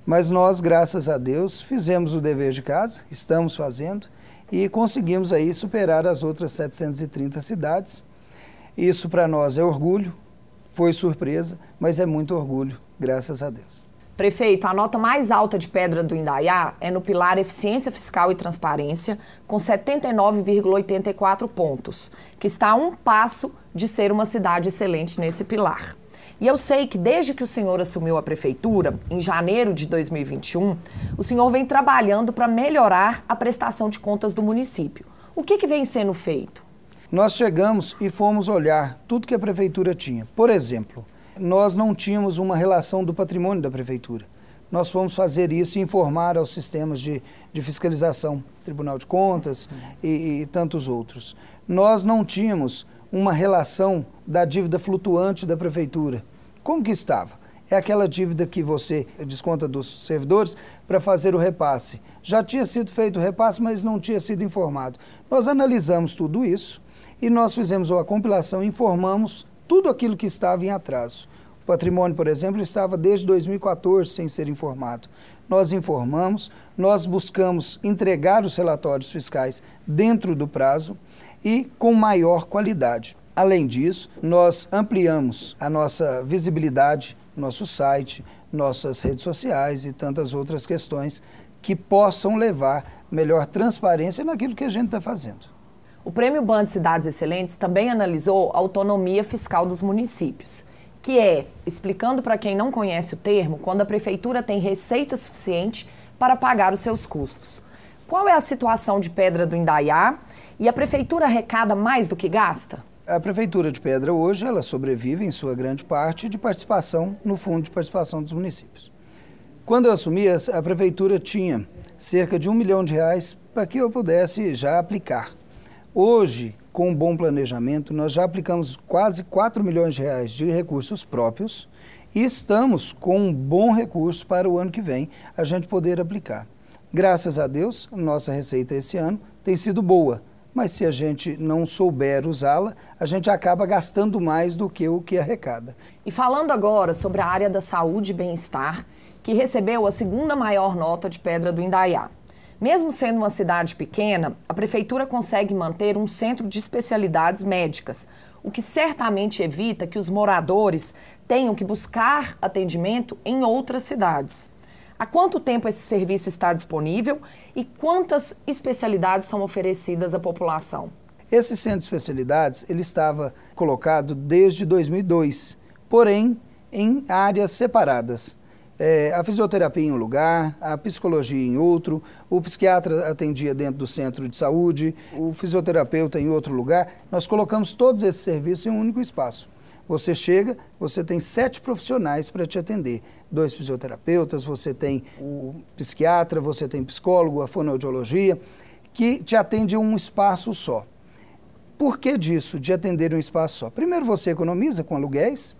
Mas 0.07 0.31
nós, 0.31 0.63
graças 0.63 1.07
a 1.07 1.19
Deus, 1.19 1.61
fizemos 1.61 2.15
o 2.15 2.21
dever 2.21 2.53
de 2.53 2.63
casa, 2.63 3.03
estamos 3.11 3.55
fazendo, 3.55 4.09
e 4.51 4.69
conseguimos 4.69 5.33
aí 5.33 5.53
superar 5.53 6.07
as 6.07 6.23
outras 6.23 6.53
730 6.53 7.41
cidades. 7.41 8.05
Isso 8.77 9.09
para 9.09 9.27
nós 9.27 9.59
é 9.59 9.65
orgulho, 9.65 10.15
foi 10.73 10.93
surpresa, 10.93 11.59
mas 11.81 11.99
é 11.99 12.07
muito 12.07 12.35
orgulho, 12.35 12.79
graças 12.99 13.43
a 13.43 13.51
Deus. 13.51 13.85
Prefeito, 14.17 14.67
a 14.67 14.73
nota 14.73 14.97
mais 14.97 15.31
alta 15.31 15.59
de 15.59 15.69
Pedra 15.69 16.03
do 16.03 16.17
Indaiá 16.17 16.75
é 16.81 16.91
no 16.91 17.03
pilar 17.03 17.37
Eficiência 17.37 17.93
Fiscal 17.93 18.33
e 18.33 18.35
Transparência, 18.35 19.19
com 19.47 19.57
79,84 19.57 21.47
pontos, 21.47 22.11
que 22.39 22.47
está 22.47 22.71
a 22.71 22.75
um 22.75 22.95
passo 22.95 23.53
de 23.75 23.87
ser 23.87 24.11
uma 24.11 24.25
cidade 24.25 24.71
excelente 24.71 25.21
nesse 25.21 25.45
pilar. 25.45 25.95
E 26.39 26.47
eu 26.47 26.57
sei 26.59 26.87
que 26.87 26.99
desde 26.99 27.33
que 27.33 27.43
o 27.43 27.47
senhor 27.47 27.81
assumiu 27.81 28.19
a 28.19 28.23
prefeitura, 28.23 28.99
em 29.11 29.21
janeiro 29.21 29.73
de 29.73 29.87
2021, 29.87 30.77
o 31.17 31.23
senhor 31.23 31.49
vem 31.49 31.65
trabalhando 31.65 32.31
para 32.31 32.47
melhorar 32.47 33.25
a 33.27 33.35
prestação 33.35 33.89
de 33.89 33.99
contas 33.99 34.35
do 34.35 34.43
município. 34.43 35.07
O 35.35 35.43
que, 35.43 35.57
que 35.57 35.67
vem 35.67 35.85
sendo 35.87 36.13
feito? 36.13 36.63
Nós 37.11 37.35
chegamos 37.35 37.97
e 38.01 38.11
fomos 38.11 38.49
olhar 38.49 39.03
tudo 39.09 39.27
que 39.27 39.35
a 39.35 39.39
prefeitura 39.39 39.95
tinha. 39.95 40.27
Por 40.37 40.51
exemplo, 40.51 41.07
nós 41.39 41.75
não 41.75 41.95
tínhamos 41.95 42.37
uma 42.37 42.57
relação 42.57 43.03
do 43.03 43.15
patrimônio 43.15 43.63
da 43.63 43.71
prefeitura. 43.71 44.27
Nós 44.71 44.91
fomos 44.91 45.15
fazer 45.15 45.53
isso 45.53 45.79
e 45.79 45.83
informar 45.83 46.37
aos 46.37 46.53
sistemas 46.53 47.01
de, 47.01 47.23
de 47.53 47.63
fiscalização, 47.63 48.43
Tribunal 48.65 48.99
de 48.99 49.07
Contas 49.07 49.71
e, 50.03 50.41
e 50.41 50.47
tantos 50.47 50.89
outros. 50.89 51.37
Nós 51.67 52.05
não 52.05 52.25
tínhamos 52.25 52.87
uma 53.17 53.33
relação 53.33 54.05
da 54.27 54.45
dívida 54.45 54.79
flutuante 54.79 55.47
da 55.47 55.57
prefeitura. 55.57 56.23
Como 56.63 56.85
que 56.85 56.91
estava? 56.91 57.33
É 57.71 57.75
aquela 57.75 58.07
dívida 58.07 58.47
que 58.47 58.63
você 58.63 59.07
desconta 59.27 59.67
dos 59.67 60.05
servidores 60.05 60.55
para 60.87 61.01
fazer 61.01 61.35
o 61.35 61.39
repasse. 61.39 61.99
Já 62.23 62.45
tinha 62.45 62.67
sido 62.67 62.91
feito 62.91 63.19
o 63.19 63.23
repasse, 63.23 63.63
mas 63.63 63.83
não 63.83 63.99
tinha 63.99 64.21
sido 64.21 64.45
informado. 64.45 64.99
Nós 65.31 65.49
analisamos 65.49 66.15
tudo 66.15 66.45
isso 66.45 66.83
e 67.21 67.31
nós 67.31 67.55
fizemos 67.55 67.89
uma 67.89 68.05
compilação 68.05 68.63
informamos 68.63 69.47
tudo 69.67 69.89
aquilo 69.89 70.15
que 70.15 70.27
estava 70.27 70.67
em 70.67 70.71
atraso. 70.71 71.27
O 71.63 71.67
patrimônio, 71.67 72.15
por 72.15 72.29
exemplo, 72.29 72.61
estava 72.61 72.99
desde 72.99 73.25
2014 73.25 74.11
sem 74.11 74.29
ser 74.29 74.47
informado. 74.47 75.09
Nós 75.49 75.73
informamos, 75.73 76.51
nós 76.77 77.07
buscamos 77.07 77.81
entregar 77.83 78.45
os 78.45 78.57
relatórios 78.57 79.11
fiscais 79.11 79.63
dentro 79.87 80.37
do 80.37 80.47
prazo 80.47 80.99
e 81.47 81.71
com 81.79 81.95
maior 81.95 82.47
qualidade. 82.47 83.17
Além 83.37 83.69
disso, 83.69 84.11
nós 84.21 84.69
ampliamos 84.73 85.57
a 85.61 85.71
nossa 85.71 86.25
visibilidade, 86.25 87.17
nosso 87.37 87.65
site, 87.65 88.25
nossas 88.53 89.01
redes 89.01 89.23
sociais 89.23 89.85
e 89.85 89.93
tantas 89.93 90.35
outras 90.35 90.67
questões 90.67 91.23
que 91.63 91.77
possam 91.77 92.35
levar 92.35 93.05
melhor 93.09 93.47
transparência 93.47 94.25
naquilo 94.25 94.57
que 94.57 94.65
a 94.65 94.69
gente 94.69 94.87
está 94.87 95.01
fazendo. 95.01 95.47
O 96.05 96.11
Prêmio 96.11 96.43
Band 96.43 96.67
Cidades 96.67 97.07
Excelentes 97.07 97.55
também 97.55 97.91
analisou 97.91 98.51
a 98.53 98.59
autonomia 98.59 99.23
fiscal 99.23 99.65
dos 99.65 99.81
municípios, 99.81 100.65
que 101.01 101.17
é, 101.17 101.47
explicando 101.65 102.23
para 102.23 102.37
quem 102.37 102.57
não 102.57 102.73
conhece 102.73 103.15
o 103.15 103.17
termo, 103.17 103.59
quando 103.59 103.83
a 103.83 103.87
prefeitura 103.87 104.43
tem 104.43 104.59
receita 104.59 105.17
suficiente 105.17 105.89
para 106.19 106.35
pagar 106.35 106.73
os 106.73 106.81
seus 106.81 107.07
custos. 107.07 107.63
Qual 108.09 108.29
é 108.29 108.35
a 108.35 108.41
situação 108.41 109.01
de 109.01 109.11
Pedra 109.11 109.45
do 109.45 109.57
Indaiá 109.57 110.21
e 110.61 110.69
a 110.69 110.73
prefeitura 110.73 111.25
arrecada 111.25 111.75
mais 111.75 112.07
do 112.07 112.15
que 112.15 112.29
gasta? 112.29 112.85
A 113.05 113.19
prefeitura 113.19 113.73
de 113.73 113.81
Pedra 113.81 114.13
hoje 114.13 114.47
ela 114.47 114.63
sobrevive 114.63 115.25
em 115.25 115.33
sua 115.33 115.57
grande 115.57 115.83
parte 115.83 116.29
de 116.29 116.39
participação 116.39 117.17
no 117.25 117.37
fundo 117.37 117.65
de 117.65 117.71
participação 117.71 118.23
dos 118.23 118.31
municípios. 118.31 118.93
Quando 119.65 119.87
eu 119.87 119.93
assumi, 119.93 120.27
a 120.29 120.63
prefeitura 120.63 121.19
tinha 121.19 121.67
cerca 121.99 122.39
de 122.39 122.49
um 122.49 122.55
milhão 122.55 122.85
de 122.85 122.95
reais 122.95 123.37
para 123.53 123.67
que 123.67 123.79
eu 123.79 123.91
pudesse 123.91 124.55
já 124.55 124.79
aplicar. 124.79 125.33
Hoje, 125.93 126.55
com 126.73 126.91
um 126.91 126.95
bom 126.95 127.17
planejamento, 127.17 127.93
nós 127.93 128.13
já 128.13 128.23
aplicamos 128.23 128.77
quase 128.87 129.25
4 129.25 129.65
milhões 129.65 129.97
de 129.97 130.03
reais 130.03 130.31
de 130.31 130.45
recursos 130.49 131.05
próprios 131.05 131.69
e 132.15 132.23
estamos 132.23 132.93
com 132.93 133.19
um 133.19 133.35
bom 133.35 133.73
recurso 133.73 134.25
para 134.25 134.49
o 134.49 134.59
ano 134.59 134.71
que 134.71 134.81
vem 134.81 135.11
a 135.37 135.43
gente 135.43 135.67
poder 135.67 136.01
aplicar. 136.01 136.47
Graças 136.99 137.39
a 137.39 137.47
Deus, 137.47 137.87
nossa 137.93 138.33
receita 138.33 138.75
esse 138.75 138.97
ano 138.97 139.21
tem 139.45 139.55
sido 139.55 139.83
boa, 139.83 140.23
mas 140.55 140.71
se 140.71 140.83
a 140.83 140.91
gente 140.91 141.37
não 141.37 141.67
souber 141.67 142.27
usá-la, 142.27 142.75
a 142.99 143.05
gente 143.05 143.29
acaba 143.29 143.67
gastando 143.67 144.19
mais 144.19 144.57
do 144.57 144.67
que 144.71 144.89
o 144.89 145.03
que 145.03 145.19
arrecada. 145.19 145.77
E 146.07 146.11
falando 146.11 146.53
agora 146.53 146.95
sobre 146.95 147.21
a 147.21 147.27
área 147.27 147.51
da 147.51 147.61
saúde 147.61 148.13
e 148.13 148.15
bem-estar, 148.15 148.87
que 149.23 149.35
recebeu 149.35 149.87
a 149.87 149.91
segunda 149.91 150.35
maior 150.35 150.75
nota 150.75 151.11
de 151.11 151.19
Pedra 151.19 151.53
do 151.53 151.61
Indaiá. 151.61 152.09
Mesmo 152.59 152.91
sendo 152.91 153.19
uma 153.19 153.29
cidade 153.29 153.77
pequena, 153.77 154.35
a 154.49 154.55
prefeitura 154.55 155.05
consegue 155.05 155.53
manter 155.53 155.99
um 155.99 156.07
centro 156.07 156.49
de 156.49 156.59
especialidades 156.59 157.45
médicas, 157.45 158.09
o 158.43 158.51
que 158.51 158.63
certamente 158.63 159.43
evita 159.43 159.87
que 159.87 159.99
os 159.99 160.09
moradores 160.09 160.95
tenham 161.29 161.55
que 161.55 161.63
buscar 161.63 162.39
atendimento 162.41 163.19
em 163.23 163.45
outras 163.45 163.83
cidades. 163.83 164.49
Há 164.99 165.05
quanto 165.05 165.39
tempo 165.39 165.69
esse 165.69 165.81
serviço 165.81 166.29
está 166.29 166.55
disponível 166.55 167.21
e 167.55 167.65
quantas 167.65 168.35
especialidades 168.47 169.29
são 169.29 169.43
oferecidas 169.43 170.15
à 170.15 170.19
população? 170.19 170.91
Esse 171.31 171.57
centro 171.57 171.81
de 171.81 171.85
especialidades 171.85 172.65
ele 172.69 172.81
estava 172.81 173.35
colocado 173.55 174.15
desde 174.15 174.65
2002, 174.65 175.59
porém 175.89 176.41
em 176.73 177.05
áreas 177.09 177.51
separadas. 177.51 178.37
É, 178.79 179.13
a 179.15 179.25
fisioterapia 179.25 179.83
em 179.83 179.93
um 179.93 179.97
lugar, 179.97 180.57
a 180.61 180.77
psicologia 180.79 181.45
em 181.47 181.57
outro, 181.57 182.03
o 182.29 182.41
psiquiatra 182.41 183.11
atendia 183.11 183.55
dentro 183.55 183.79
do 183.79 183.87
centro 183.87 184.29
de 184.29 184.37
saúde, 184.37 184.95
o 185.15 185.33
fisioterapeuta 185.33 186.21
em 186.21 186.29
outro 186.29 186.55
lugar. 186.55 186.89
Nós 187.11 187.27
colocamos 187.27 187.75
todos 187.75 188.03
esses 188.03 188.21
serviços 188.21 188.67
em 188.67 188.71
um 188.71 188.81
único 188.81 189.01
espaço. 189.01 189.49
Você 189.89 190.15
chega, 190.15 190.57
você 190.81 191.05
tem 191.05 191.21
sete 191.21 191.61
profissionais 191.61 192.29
para 192.29 192.45
te 192.45 192.59
atender. 192.59 193.03
Dois 193.31 193.55
fisioterapeutas, 193.55 194.45
você 194.45 194.75
tem 194.75 195.05
o 195.21 195.55
psiquiatra, 195.77 196.41
você 196.41 196.67
tem 196.67 196.83
psicólogo, 196.83 197.41
a 197.41 197.47
fonoaudiologia, 197.47 198.39
que 198.93 199.23
te 199.23 199.37
atende 199.37 199.77
em 199.77 199.79
um 199.79 199.95
espaço 199.95 200.53
só. 200.53 200.85
Por 201.79 201.99
que 201.99 202.17
disso, 202.17 202.59
de 202.59 202.73
atender 202.73 203.15
um 203.15 203.19
espaço 203.19 203.59
só? 203.59 203.71
Primeiro, 203.71 204.05
você 204.05 204.31
economiza 204.31 204.83
com 204.83 204.97
aluguéis. 204.97 205.55